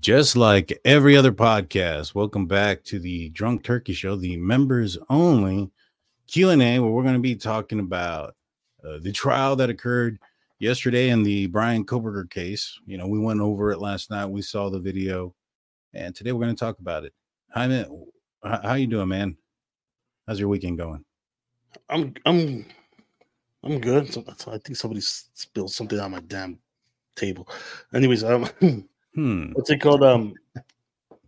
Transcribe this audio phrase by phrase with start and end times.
[0.00, 5.70] Just like every other podcast, welcome back to the Drunk Turkey Show, the members only
[6.26, 8.34] Q and A, where we're going to be talking about
[8.84, 10.18] uh, the trial that occurred
[10.58, 12.78] yesterday in the Bryan Kohberger case.
[12.86, 14.26] You know, we went over it last night.
[14.26, 15.34] We saw the video,
[15.94, 17.14] and today we're going to talk about it.
[17.54, 18.04] Hi, man.
[18.42, 19.38] How you doing, man?
[20.26, 21.02] How's your weekend going?
[21.88, 22.66] I'm I'm
[23.62, 24.12] I'm good.
[24.12, 26.58] So, I think somebody spilled something on my damn
[27.16, 27.48] table.
[27.94, 28.48] Anyways, um,
[29.14, 29.52] hmm.
[29.52, 30.02] what's it called?
[30.02, 30.34] Um,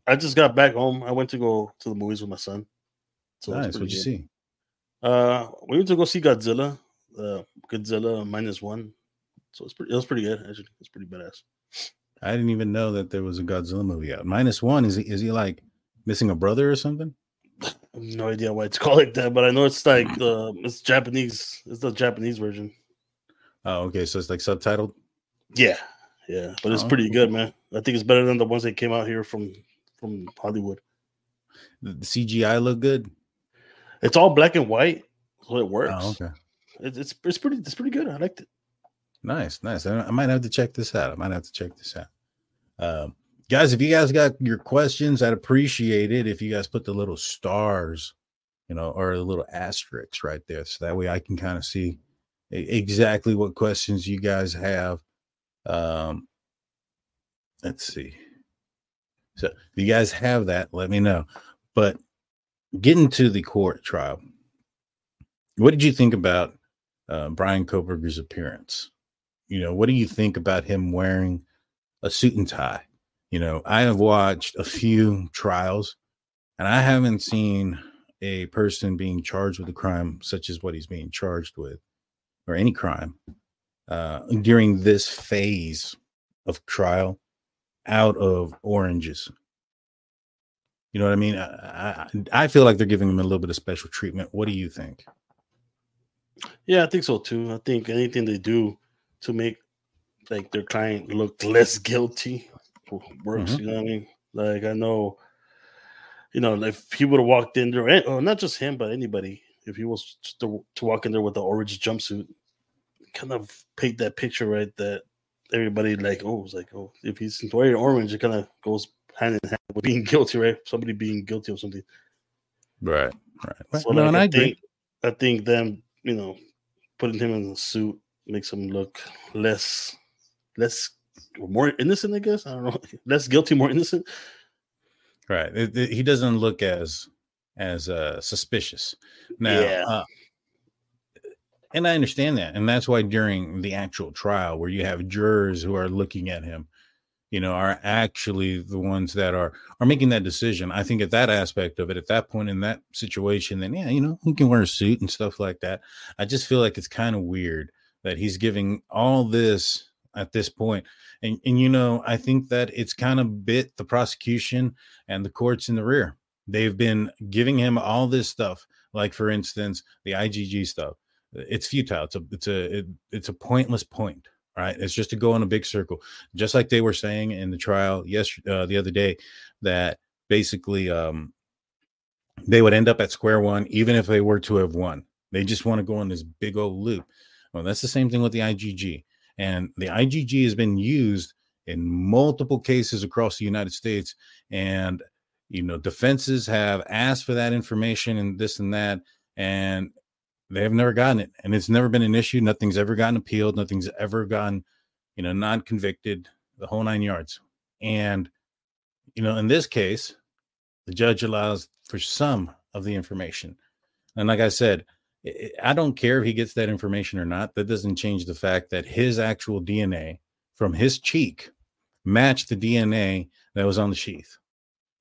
[0.07, 1.03] I just got back home.
[1.03, 2.67] I went to go to the movies with my son.
[3.41, 3.75] So nice.
[3.75, 4.25] What'd you see?
[5.03, 6.79] Uh, we went to go see Godzilla.
[7.19, 8.93] Uh, Godzilla minus one.
[9.53, 9.93] So it's pretty.
[9.93, 10.41] It was pretty good.
[10.49, 11.43] Actually, it's pretty badass.
[12.23, 14.27] I didn't even know that there was a Godzilla movie out.
[14.27, 15.03] Minus one is he?
[15.05, 15.63] Is he like
[16.07, 17.15] missing a brother or something?
[17.95, 21.63] no idea why it's called like that, but I know it's like the it's Japanese.
[21.67, 22.73] It's the Japanese version.
[23.65, 24.05] Oh, okay.
[24.07, 24.93] So it's like subtitled.
[25.55, 25.77] Yeah,
[26.31, 27.53] yeah, but it's oh, pretty good, man.
[27.75, 29.53] I think it's better than the ones that came out here from
[29.97, 30.79] from Hollywood.
[31.83, 33.11] The CGI look good.
[34.01, 35.03] It's all black and white,
[35.43, 35.93] so it works.
[35.97, 36.33] Oh, okay.
[36.79, 38.09] It, it's it's pretty it's pretty good.
[38.09, 38.49] I liked it.
[39.25, 39.87] Nice, nice.
[39.87, 41.11] I, I, might have to check this out.
[41.11, 42.07] I might have to check this out.
[42.79, 43.17] Um,
[43.51, 46.95] guys, if you guys got your questions, I'd appreciate it if you guys put the
[46.95, 48.15] little stars,
[48.69, 51.65] you know, or the little asterisks right there, so that way I can kind of
[51.65, 51.99] see
[52.53, 55.01] exactly what questions you guys have.
[55.67, 56.27] Um,
[57.63, 58.15] let's see.
[59.37, 61.25] So if you guys have that, let me know.
[61.75, 61.97] But
[62.81, 64.21] getting to the court trial,
[65.57, 66.55] what did you think about
[67.09, 68.91] uh, Bryan Kohberger's appearance?
[69.49, 71.43] You know, what do you think about him wearing
[72.03, 72.83] a suit and tie?
[73.31, 75.97] You know, I have watched a few trials
[76.59, 77.79] and I haven't seen
[78.23, 81.79] a person being charged with a crime such as what he's being charged with
[82.47, 83.15] or any crime
[83.91, 85.97] uh, during this phase
[86.47, 87.19] of trial
[87.87, 89.31] out of oranges.
[90.93, 91.37] You know what I mean?
[91.37, 94.29] I, I, I feel like they're giving him a little bit of special treatment.
[94.33, 95.05] What do you think?
[96.67, 97.53] Yeah, I think so too.
[97.53, 98.79] I think anything they do
[99.23, 99.59] to make
[100.31, 102.51] like their client look less guilty
[103.25, 103.53] works.
[103.53, 103.61] Mm-hmm.
[103.61, 104.07] You know what I mean?
[104.33, 105.19] Like I know,
[106.33, 108.93] you know, if he would have walked in there, or eh, not just him, but
[108.93, 112.27] anybody, if he was to, to walk in there with the orange jumpsuit,
[113.15, 114.75] kind of paint that picture, right?
[114.77, 115.03] That
[115.53, 118.89] everybody like, oh, it's like, oh, if he's wearing orange, it kind of goes
[119.19, 120.57] hand in hand with being guilty, right?
[120.67, 121.83] Somebody being guilty of something.
[122.83, 123.13] Right.
[123.47, 123.83] Right.
[123.83, 124.59] So no, like, I, I think
[125.03, 126.37] I think them, you know,
[126.99, 129.01] putting him in a suit makes him look
[129.35, 129.97] less
[130.57, 130.91] less
[131.39, 132.47] more innocent, I guess.
[132.47, 132.81] I don't know.
[133.07, 134.07] Less guilty, more innocent.
[135.29, 135.55] Right.
[135.57, 137.09] It, it, he doesn't look as
[137.57, 138.95] as uh suspicious.
[139.39, 139.85] Now yeah.
[139.87, 140.05] uh,
[141.73, 142.57] and I understand that.
[142.57, 146.45] And that's why during the actual trial where you have jurors who are looking at
[146.45, 146.69] him,
[147.31, 150.73] you know, are actually the ones that are are making that decision.
[150.73, 153.89] I think at that aspect of it, at that point in that situation, then yeah,
[153.89, 155.81] you know, he can wear a suit and stuff like that.
[156.19, 157.71] I just feel like it's kind of weird
[158.03, 160.85] that he's giving all this at this point.
[161.23, 164.75] And and you know, I think that it's kind of bit the prosecution
[165.09, 166.17] and the courts in the rear.
[166.49, 170.97] They've been giving him all this stuff, like for instance, the IGG stuff.
[171.33, 172.05] It's futile.
[172.05, 174.27] It's a it's a it, it's a pointless point,
[174.57, 174.77] right?
[174.79, 175.99] It's just to go in a big circle,
[176.35, 179.17] just like they were saying in the trial yesterday, uh, the other day,
[179.63, 179.99] that
[180.29, 181.33] basically um,
[182.47, 185.05] they would end up at square one, even if they were to have won.
[185.33, 187.05] They just want to go on this big old loop.
[187.53, 189.05] Well, that's the same thing with the IGG.
[189.39, 191.35] And the IGG has been used
[191.67, 194.15] in multiple cases across the United States.
[194.51, 195.03] And,
[195.49, 199.01] you know, defenses have asked for that information and this and that.
[199.37, 199.91] And
[200.51, 201.31] they have never gotten it.
[201.45, 202.41] And it's never been an issue.
[202.41, 203.57] Nothing's ever gotten appealed.
[203.57, 204.65] Nothing's ever gotten,
[205.17, 206.29] you know, non convicted,
[206.59, 207.41] the whole nine yards.
[207.81, 208.29] And,
[209.15, 210.15] you know, in this case,
[210.87, 213.57] the judge allows for some of the information.
[214.17, 214.85] And like I said,
[215.63, 217.55] I don't care if he gets that information or not.
[217.55, 220.19] That doesn't change the fact that his actual DNA
[220.57, 221.51] from his cheek
[222.05, 224.39] matched the DNA that was on the sheath,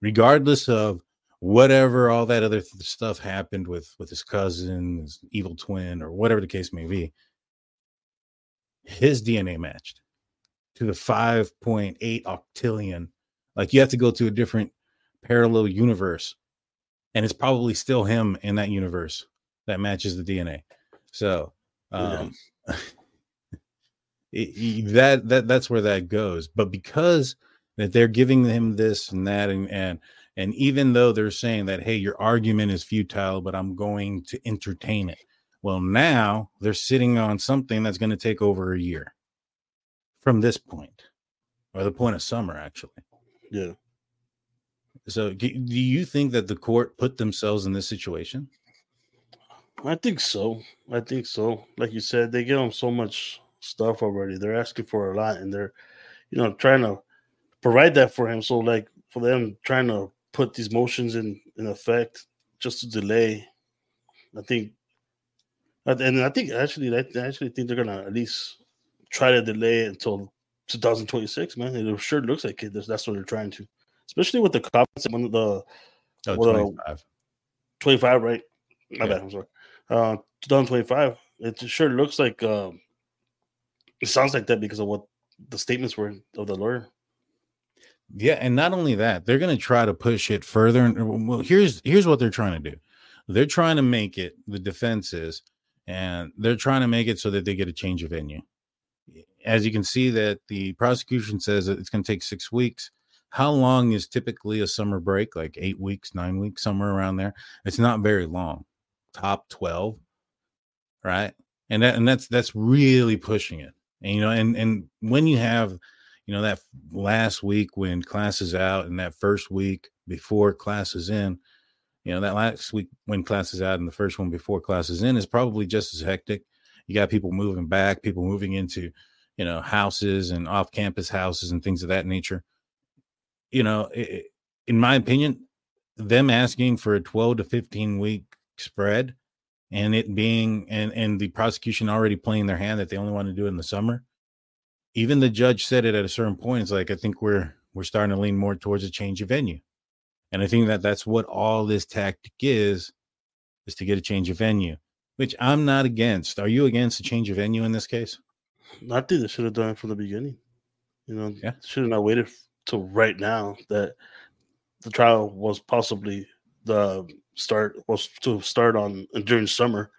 [0.02, 1.02] regardless of
[1.40, 6.42] whatever all that other stuff happened with with his cousin, his evil twin, or whatever
[6.42, 7.14] the case may be.
[8.84, 10.02] His DNA matched
[10.76, 13.08] to the 5.8 octillion.
[13.56, 14.72] Like you have to go to a different
[15.24, 16.36] parallel universe,
[17.14, 19.26] and it's probably still him in that universe
[19.68, 20.64] that matches the DNA.
[21.12, 21.54] So
[21.92, 22.34] um,
[22.68, 22.76] yeah.
[24.32, 26.48] it, that that that's where that goes.
[26.48, 27.36] But because
[27.78, 30.00] that they're giving him this and that and and
[30.40, 34.40] and even though they're saying that hey your argument is futile but i'm going to
[34.46, 35.20] entertain it
[35.62, 39.14] well now they're sitting on something that's going to take over a year
[40.22, 41.04] from this point
[41.74, 43.04] or the point of summer actually
[43.52, 43.74] Yeah.
[45.08, 48.48] So, do you think that the court put themselves in this situation?
[49.84, 50.62] I think so.
[50.92, 51.66] I think so.
[51.78, 54.38] Like you said, they give them so much stuff already.
[54.38, 55.74] They're asking for a lot, and they're,
[56.30, 57.02] you know, trying to
[57.62, 58.42] provide that for him.
[58.42, 62.26] So, like for them trying to put these motions in in effect
[62.60, 63.46] just to delay,
[64.38, 64.72] I think,
[65.86, 68.64] and I think actually, I actually think they're gonna at least
[69.10, 70.32] try to delay it until
[70.68, 71.58] 2026.
[71.58, 72.74] Man, it sure looks like it.
[72.74, 73.68] That's what they're trying to,
[74.08, 75.08] especially with the cops.
[75.10, 75.64] One of the
[76.28, 77.04] oh, 25.
[77.80, 78.42] 25, right?
[78.92, 79.14] My yeah.
[79.14, 79.22] bad.
[79.22, 79.46] I'm sorry.
[79.90, 81.18] Uh, 2025.
[81.40, 82.44] It sure looks like.
[82.44, 82.82] Um,
[84.02, 85.04] it sounds like that because of what
[85.50, 86.88] the statements were of the lawyer.
[88.16, 90.92] Yeah, and not only that, they're going to try to push it further.
[90.94, 92.78] Well, here's here's what they're trying to do.
[93.28, 95.44] They're trying to make it the defense is,
[95.86, 98.42] and they're trying to make it so that they get a change of venue.
[99.46, 102.92] As you can see, that the prosecution says that it's going to take six weeks.
[103.30, 105.36] How long is typically a summer break?
[105.36, 107.34] Like eight weeks, nine weeks, somewhere around there.
[107.64, 108.66] It's not very long.
[109.14, 110.00] Top twelve,
[111.04, 111.34] right?
[111.70, 113.74] And that and that's that's really pushing it.
[114.02, 115.78] And you know, and and when you have
[116.30, 116.60] you know that
[116.92, 121.40] last week when class is out and that first week before class is in
[122.04, 124.92] you know that last week when class is out and the first one before class
[124.92, 126.44] is in is probably just as hectic.
[126.86, 128.92] You got people moving back people moving into
[129.38, 132.44] you know houses and off campus houses and things of that nature.
[133.50, 134.26] You know it,
[134.68, 135.48] in my opinion
[135.98, 138.26] them asking for a 12 to 15 week
[138.60, 139.16] spread
[139.72, 143.28] and it being and and the prosecution already playing their hand that they only want
[143.28, 144.04] to do it in the summer
[144.96, 146.62] even the judge said it at a certain point.
[146.62, 149.60] It's like I think we're we're starting to lean more towards a change of venue,
[150.32, 152.92] and I think that that's what all this tactic is,
[153.68, 154.78] is to get a change of venue,
[155.18, 156.40] which I'm not against.
[156.40, 158.20] Are you against a change of venue in this case?
[158.92, 160.38] I think they should have done it from the beginning.
[161.08, 161.54] You know, yeah.
[161.66, 162.30] should have not waited
[162.66, 163.96] till right now that
[164.82, 166.28] the trial was possibly
[166.66, 169.92] the start was to start on during summer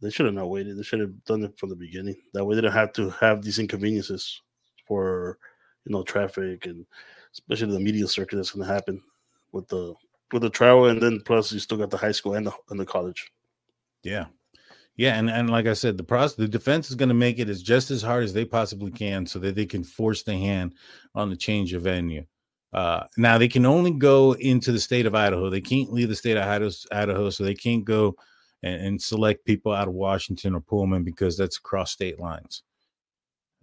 [0.00, 0.78] they should have not waited.
[0.78, 2.16] They should have done it from the beginning.
[2.34, 4.40] That way, they don't have to have these inconveniences
[4.86, 5.38] for
[5.84, 6.84] you know traffic and
[7.32, 9.00] especially the media circuit that's going to happen
[9.52, 9.94] with the
[10.32, 12.78] with the trial, and then plus you still got the high school and the and
[12.78, 13.30] the college.
[14.02, 14.26] Yeah,
[14.96, 17.48] yeah, and and like I said, the process, the defense is going to make it
[17.48, 20.74] as just as hard as they possibly can, so that they can force the hand
[21.14, 22.24] on the change of venue.
[22.72, 25.50] Uh, now they can only go into the state of Idaho.
[25.50, 28.14] They can't leave the state of Idaho, Idaho so they can't go
[28.62, 32.62] and, and select people out of Washington or Pullman because that's across state lines.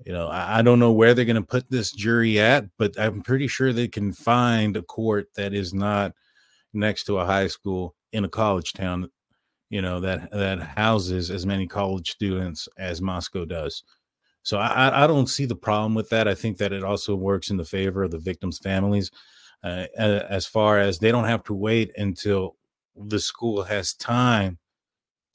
[0.05, 2.99] You know, I, I don't know where they're going to put this jury at, but
[2.99, 6.13] I'm pretty sure they can find a court that is not
[6.73, 9.09] next to a high school in a college town
[9.69, 13.83] you know that that houses as many college students as Moscow does.
[14.43, 16.27] So I, I don't see the problem with that.
[16.27, 19.11] I think that it also works in the favor of the victims' families,
[19.61, 22.55] uh, as far as they don't have to wait until
[22.95, 24.57] the school has time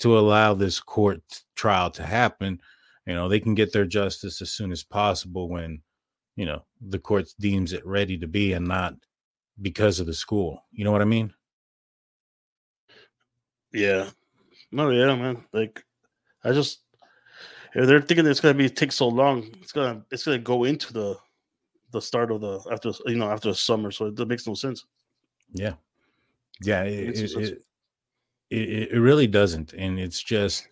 [0.02, 1.22] to allow this court
[1.54, 2.60] trial to happen.
[3.06, 5.80] You know, they can get their justice as soon as possible when,
[6.36, 8.94] you know, the court deems it ready to be and not
[9.60, 10.64] because of the school.
[10.72, 11.32] You know what I mean?
[13.72, 14.10] Yeah.
[14.70, 15.44] No, yeah, man.
[15.52, 15.84] Like,
[16.44, 16.80] I just
[17.74, 20.92] if they're thinking it's gonna be take so long, it's gonna it's gonna go into
[20.92, 21.16] the
[21.92, 24.84] the start of the after you know after the summer, so it, makes no sense.
[25.52, 25.74] Yeah,
[26.62, 26.82] yeah.
[26.82, 27.62] It, it,
[28.52, 29.72] it, it, really doesn't.
[29.72, 30.68] And it's just,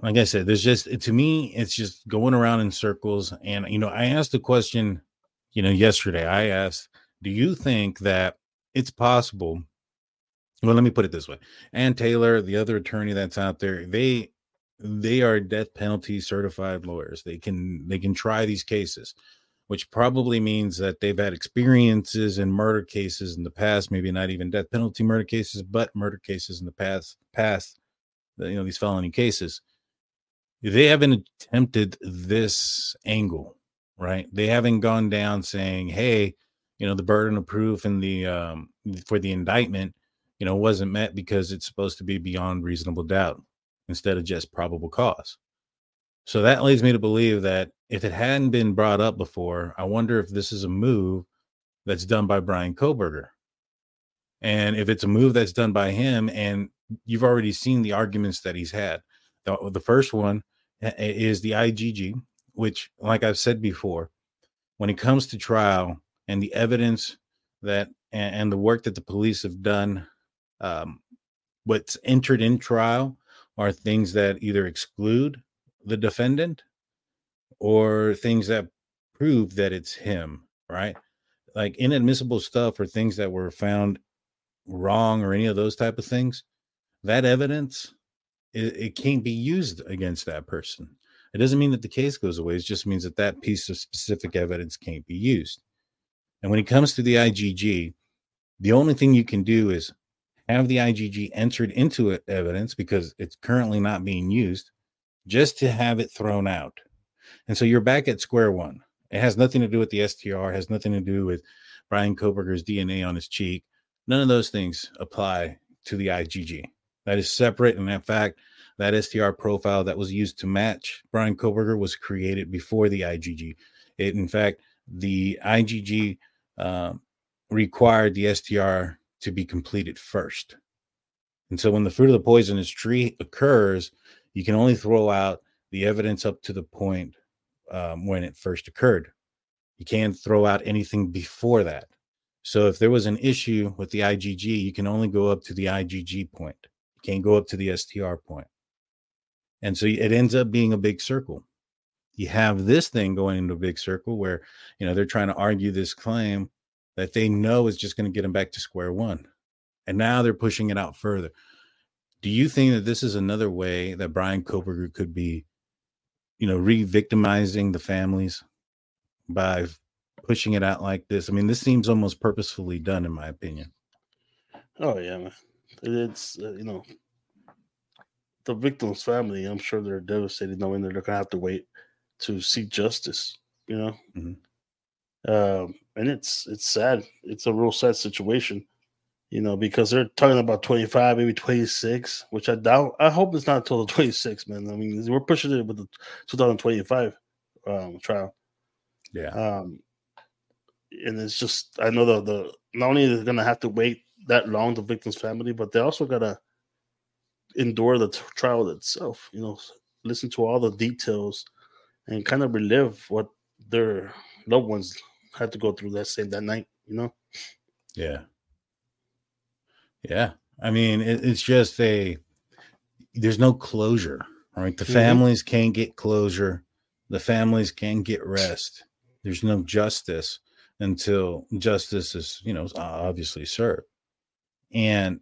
[0.00, 3.32] like I said, there's just, to me, it's just going around in circles.
[3.42, 5.00] And, you know, I asked a question,
[5.52, 6.26] you know, yesterday.
[6.26, 6.88] I asked,
[7.22, 8.38] do you think that
[8.74, 9.62] it's possible?
[10.62, 11.38] Well, let me put it this way.
[11.72, 14.30] Anne Taylor, the other attorney that's out there, they,
[14.78, 17.22] they are death penalty certified lawyers.
[17.22, 19.14] They can, they can try these cases
[19.72, 24.28] which probably means that they've had experiences in murder cases in the past, maybe not
[24.28, 27.80] even death penalty murder cases, but murder cases in the past, past,
[28.36, 29.62] you know, these felony cases.
[30.62, 33.56] They haven't attempted this angle,
[33.96, 34.26] right?
[34.30, 36.34] They haven't gone down saying, "Hey,
[36.78, 38.68] you know, the burden of proof and the um,
[39.06, 39.94] for the indictment,
[40.38, 43.40] you know, wasn't met because it's supposed to be beyond reasonable doubt
[43.88, 45.38] instead of just probable cause."
[46.24, 49.84] So that leads me to believe that if it hadn't been brought up before, I
[49.84, 51.24] wonder if this is a move
[51.84, 53.28] that's done by Bryan Kohberger.
[54.40, 56.68] And if it's a move that's done by him, and
[57.04, 59.02] you've already seen the arguments that he's had.
[59.44, 60.42] The, the first one
[60.80, 62.14] is the IGG,
[62.54, 64.10] which, like I've said before,
[64.78, 67.16] when it comes to trial and the evidence
[67.62, 70.06] that and, and the work that the police have done,
[70.60, 71.00] um,
[71.64, 73.16] what's entered in trial
[73.58, 75.40] are things that either exclude
[75.84, 76.62] the defendant
[77.60, 78.66] or things that
[79.14, 80.96] prove that it's him, right?
[81.54, 83.98] like inadmissible stuff or things that were found
[84.66, 86.44] wrong or any of those type of things,
[87.04, 87.94] that evidence
[88.54, 90.88] it, it can't be used against that person.
[91.34, 92.56] It doesn't mean that the case goes away.
[92.56, 95.62] It just means that that piece of specific evidence can't be used.
[96.42, 97.94] And when it comes to the IGG,
[98.60, 99.92] the only thing you can do is
[100.48, 104.70] have the IGG entered into evidence because it's currently not being used,
[105.26, 106.78] just to have it thrown out.
[107.48, 108.80] And so you're back at square one.
[109.10, 111.42] It has nothing to do with the STR, has nothing to do with
[111.88, 113.64] Bryan Kohberger's DNA on his cheek.
[114.06, 116.64] None of those things apply to the IGG.
[117.04, 117.76] That is separate.
[117.76, 118.38] And in fact,
[118.78, 123.56] that STR profile that was used to match Bryan Kohberger was created before the IGG.
[123.98, 126.18] It, in fact, the IGG
[126.58, 126.94] uh,
[127.50, 130.56] required the STR to be completed first.
[131.50, 133.92] And so when the fruit of the poisonous tree occurs,
[134.34, 137.14] you can only throw out the evidence up to the point
[137.70, 139.10] um, when it first occurred.
[139.78, 141.86] You can't throw out anything before that.
[142.42, 145.54] So if there was an issue with the IGG, you can only go up to
[145.54, 146.56] the IGG point.
[146.62, 148.46] You can't go up to the STR point.
[149.62, 151.44] And so it ends up being a big circle.
[152.14, 154.42] You have this thing going into a big circle where,
[154.78, 156.50] you know, they're trying to argue this claim
[156.96, 159.26] that they know is just going to get them back to square one.
[159.86, 161.30] And now they're pushing it out further.
[162.22, 165.44] Do you think that this is another way that Bryan Kohberger could be,
[166.38, 168.42] you know, re-victimizing the families
[169.28, 169.66] by
[170.26, 171.28] pushing it out like this?
[171.28, 173.72] I mean, this seems almost purposefully done, in my opinion.
[174.78, 175.28] Oh yeah.
[175.82, 176.82] It's uh, you know
[178.44, 181.66] the victim's family, I'm sure they're devastated knowing that they're gonna have to wait
[182.20, 183.38] to see justice.
[183.66, 185.32] You know, mm-hmm.
[185.32, 187.04] um, and it's it's sad.
[187.22, 188.66] It's a real sad situation.
[189.32, 192.96] You know, because they're talking about 25, maybe 26, which I doubt.
[193.00, 194.70] I hope it's not until the 26, man.
[194.70, 195.88] I mean, we're pushing it with the
[196.26, 197.16] 2025
[197.66, 198.34] um, trial.
[199.14, 199.28] Yeah.
[199.28, 199.78] Um,
[201.06, 204.50] and it's just I know the the not only they're gonna have to wait that
[204.50, 206.38] long, the victim's family, but they also gotta
[207.56, 209.30] endure the t- trial itself.
[209.32, 209.58] You know,
[210.04, 211.46] listen to all the details
[212.06, 213.30] and kind of relive what
[213.70, 214.12] their
[214.46, 214.94] loved ones
[215.32, 216.66] had to go through that same that night.
[216.86, 217.14] You know.
[217.94, 218.24] Yeah.
[220.02, 220.32] Yeah.
[220.62, 222.16] I mean, it, it's just a.
[223.14, 224.20] There's no closure.
[224.56, 224.76] Right.
[224.76, 224.92] The mm-hmm.
[224.92, 226.64] families can't get closure.
[227.08, 228.84] The families can't get rest.
[229.22, 230.40] There's no justice
[230.80, 233.86] until justice is, you know, obviously served.
[234.74, 235.20] And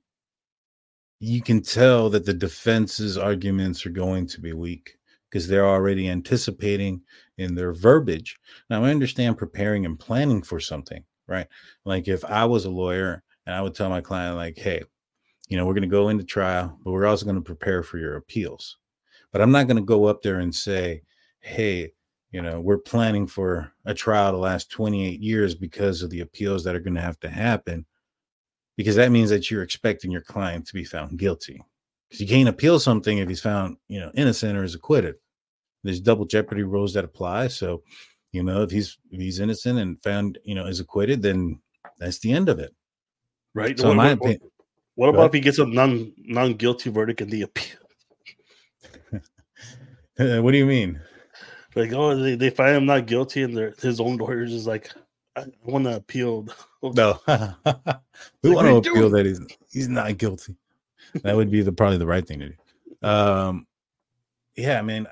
[1.21, 4.97] you can tell that the defense's arguments are going to be weak
[5.29, 7.03] because they're already anticipating
[7.39, 8.39] in their verbiage.
[8.69, 11.47] Now, I understand preparing and planning for something, right?
[11.85, 14.81] Like if I was a lawyer and I would tell my client, like, hey,
[15.49, 17.99] you know, we're going to go into trial, but we're also going to prepare for
[17.99, 18.77] your appeals.
[19.33, 21.03] But I'm not going to go up there and say,
[21.41, 21.93] hey,
[22.31, 26.63] you know, we're planning for a trial to last 28 years because of the appeals
[26.63, 27.85] that are going to have to happen
[28.77, 31.61] because that means that you're expecting your client to be found guilty.
[32.09, 35.17] Because you can't appeal something if he's found, you know, innocent or is acquitted.
[35.83, 37.49] There's double jeopardy rules that apply.
[37.49, 37.83] So,
[38.31, 41.61] you know, if he's if he's innocent and found, you know, is acquitted, then
[41.99, 42.73] that's the end of it.
[43.55, 43.79] Right.
[43.79, 44.41] So, what, my what, opinion,
[44.95, 47.79] what about if he gets a non non guilty verdict in the appeal?
[50.43, 51.01] what do you mean?
[51.75, 54.91] Like, oh, they, they find him not guilty, and his own lawyers is like,
[55.37, 56.49] I want to appeal.
[56.83, 57.21] No,
[58.43, 59.39] we want to appeal that he's
[59.71, 60.57] he's not guilty.
[61.23, 63.07] That would be the probably the right thing to do.
[63.07, 63.67] Um,
[64.57, 65.07] yeah, I mean,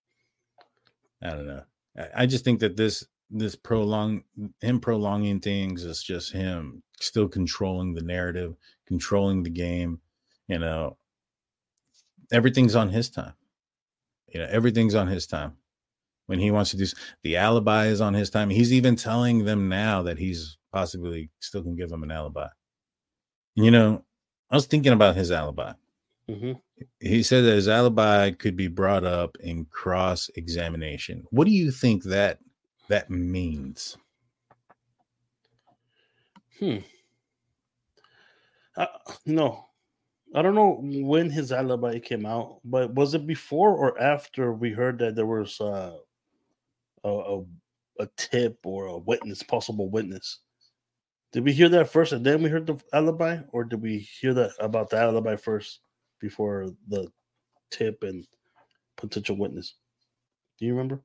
[1.20, 1.64] I don't know.
[1.98, 4.22] I, I just think that this this prolong
[4.60, 8.54] him prolonging things is just him still controlling the narrative,
[8.86, 10.00] controlling the game.
[10.48, 10.96] You know,
[12.32, 13.34] everything's on his time.
[14.28, 15.56] You know, everything's on his time
[16.26, 16.86] when he wants to do
[17.22, 18.50] the alibi is on his time.
[18.50, 22.48] He's even telling them now that he's possibly still can give them an alibi.
[23.54, 24.04] You know,
[24.50, 25.72] I was thinking about his alibi.
[26.28, 26.52] Mm-hmm.
[27.00, 31.24] He said that his alibi could be brought up in cross examination.
[31.30, 32.38] What do you think that
[32.88, 33.96] that means?
[36.58, 36.78] Hmm.
[38.76, 38.86] Uh,
[39.26, 39.66] no,
[40.34, 44.70] I don't know when his alibi came out, but was it before or after we
[44.70, 45.96] heard that there was uh,
[47.04, 47.44] a, a,
[48.00, 50.40] a tip or a witness, possible witness.
[51.32, 54.34] Did we hear that first and then we heard the alibi, or did we hear
[54.34, 55.80] that about the alibi first
[56.20, 57.08] before the
[57.70, 58.26] tip and
[58.96, 59.74] potential witness?
[60.58, 61.02] Do you remember?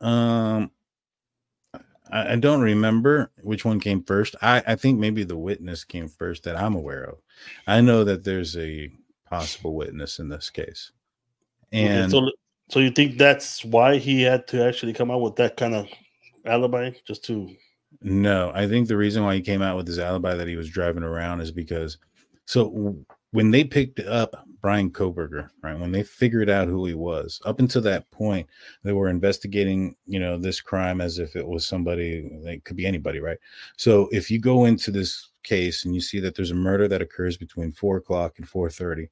[0.00, 0.70] Um,
[2.10, 4.36] I, I don't remember which one came first.
[4.42, 7.18] I, I think maybe the witness came first that I'm aware of.
[7.66, 8.90] I know that there's a
[9.28, 10.92] possible witness in this case,
[11.72, 12.30] and okay, so
[12.70, 15.86] so you think that's why he had to actually come out with that kind of
[16.44, 17.54] alibi, just to
[18.02, 20.70] No, I think the reason why he came out with his alibi that he was
[20.70, 21.98] driving around is because
[22.44, 22.96] so
[23.36, 27.60] when they picked up Bryan Kohberger, right, when they figured out who he was, up
[27.60, 28.48] until that point,
[28.82, 32.86] they were investigating, you know, this crime as if it was somebody, like could be
[32.86, 33.36] anybody, right?
[33.76, 37.02] So if you go into this case and you see that there's a murder that
[37.02, 39.10] occurs between four o'clock and four thirty,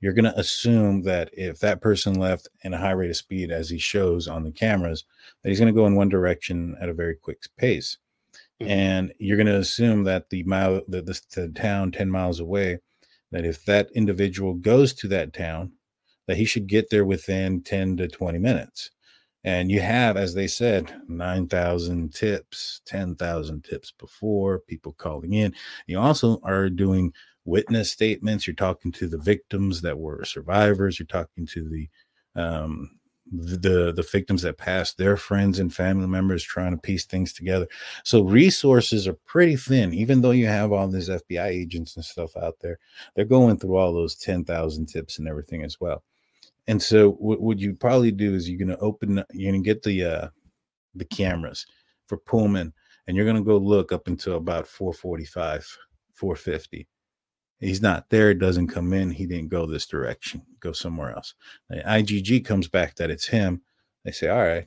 [0.00, 3.52] you're going to assume that if that person left in a high rate of speed,
[3.52, 5.04] as he shows on the cameras,
[5.42, 7.98] that he's going to go in one direction at a very quick pace.
[8.60, 8.68] Mm-hmm.
[8.68, 12.80] And you're going to assume that the mile, the, the, the town 10 miles away,
[13.32, 15.72] that if that individual goes to that town,
[16.26, 18.90] that he should get there within 10 to 20 minutes.
[19.42, 25.54] And you have, as they said, 9,000 tips, 10,000 tips before, people calling in.
[25.86, 27.12] You also are doing
[27.46, 28.46] witness statements.
[28.46, 30.98] You're talking to the victims that were survivors.
[30.98, 31.88] You're talking to the
[32.40, 32.99] um,
[33.30, 37.66] the the victims that passed, their friends and family members, trying to piece things together.
[38.04, 42.36] So resources are pretty thin, even though you have all these FBI agents and stuff
[42.36, 42.78] out there.
[43.14, 46.02] They're going through all those ten thousand tips and everything as well.
[46.66, 49.66] And so what, what you probably do is you're going to open, you're going to
[49.66, 50.28] get the uh,
[50.94, 51.66] the cameras
[52.06, 52.72] for Pullman,
[53.06, 55.66] and you're going to go look up until about 445,
[56.14, 56.88] 450
[57.60, 59.10] He's not there, doesn't come in.
[59.10, 61.34] He didn't go this direction, go somewhere else.
[61.68, 63.62] The IGG comes back that it's him.
[64.04, 64.66] They say, all right,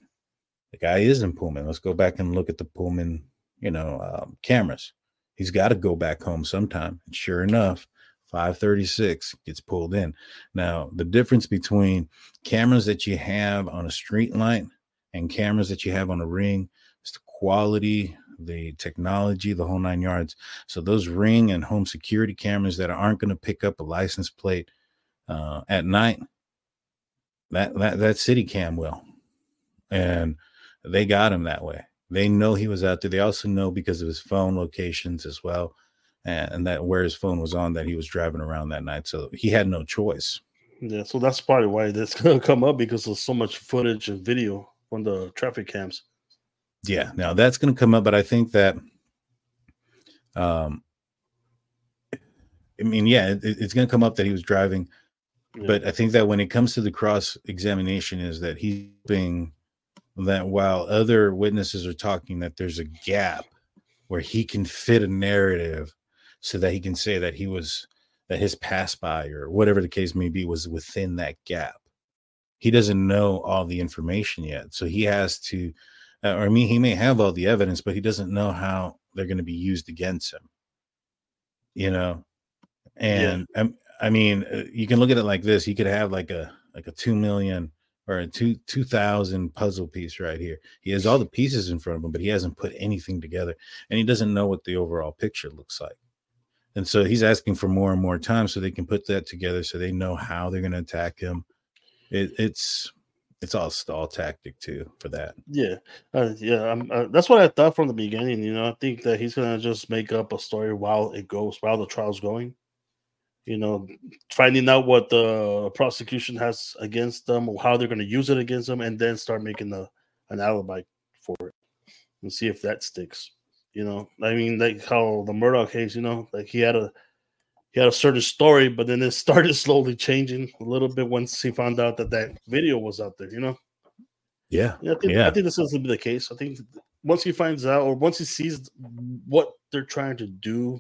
[0.72, 1.66] the guy is in Pullman.
[1.66, 3.24] Let's go back and look at the Pullman,
[3.60, 4.94] you know, um, cameras.
[5.36, 7.00] He's got to go back home sometime.
[7.06, 7.88] And sure enough,
[8.28, 10.14] 536 gets pulled in.
[10.54, 12.10] Now, the difference between
[12.44, 14.66] cameras that you have on a street light
[15.14, 16.70] and cameras that you have on a ring
[17.04, 20.36] is the quality the technology, the whole nine yards.
[20.68, 24.30] So those ring and home security cameras that aren't going to pick up a license
[24.30, 24.70] plate
[25.28, 26.22] uh, at night,
[27.52, 29.02] that that that city cam will,
[29.92, 30.36] and
[30.84, 31.84] they got him that way.
[32.10, 33.10] They know he was out there.
[33.10, 35.76] They also know because of his phone locations as well,
[36.26, 39.08] and, and that where his phone was on that he was driving around that night.
[39.08, 40.42] So he had no choice.
[40.82, 44.24] Yeah, so that's probably why going to come up because there's so much footage and
[44.24, 46.04] video on the traffic cams.
[46.86, 48.76] Yeah, now that's going to come up, but I think that,
[50.36, 50.84] um,
[52.14, 54.90] I mean, yeah, it, it's going to come up that he was driving,
[55.56, 55.64] yeah.
[55.68, 59.54] but I think that when it comes to the cross examination, is that he's being
[60.18, 63.46] that while other witnesses are talking, that there's a gap
[64.08, 65.94] where he can fit a narrative
[66.40, 67.88] so that he can say that he was
[68.30, 71.76] that his pass by or whatever the case may be was within that gap.
[72.60, 75.74] He doesn't know all the information yet, so he has to
[76.24, 78.98] uh, or I mean, he may have all the evidence, but he doesn't know how
[79.14, 80.50] they're going to be used against him.
[81.76, 82.24] You know,
[82.96, 83.64] and yeah.
[83.64, 83.70] I,
[84.04, 86.52] I mean, uh, you can look at it like this: he could have like a
[86.76, 87.72] like a two million
[88.08, 90.60] or a two two thousand puzzle piece right here.
[90.82, 93.56] He has all the pieces in front of him, but he hasn't put anything together,
[93.90, 95.96] and he doesn't know what the overall picture looks like.
[96.76, 99.64] And so he's asking for more and more time so they can put that together,
[99.64, 101.46] so they know how they're going to attack him.
[102.12, 102.92] It, it's
[103.42, 105.36] it's all stall tactic too for that.
[105.48, 105.76] Yeah,
[106.14, 106.76] uh, yeah.
[106.92, 108.44] Uh, that's what I thought from the beginning.
[108.44, 111.58] You know, I think that he's gonna just make up a story while it goes,
[111.62, 112.54] while the trial's going.
[113.46, 113.88] You know,
[114.32, 118.68] finding out what the prosecution has against them, or how they're gonna use it against
[118.68, 119.88] them, and then start making the
[120.30, 120.82] an alibi
[121.22, 121.54] for it,
[122.22, 123.32] and see if that sticks.
[123.74, 125.96] You know, I mean, like how the Murdaugh case.
[125.96, 126.92] You know, like he had a
[127.72, 131.42] he had a certain story, but then it started slowly changing a little bit once
[131.42, 133.32] he found out that that video was out there.
[133.32, 133.58] You know.
[134.50, 134.76] Yeah.
[134.82, 134.92] Yeah.
[134.92, 135.28] I think, yeah.
[135.28, 136.32] I think this is to be the case.
[136.32, 136.60] I think
[137.04, 138.70] once he finds out, or once he sees
[139.28, 140.80] what they're trying to do,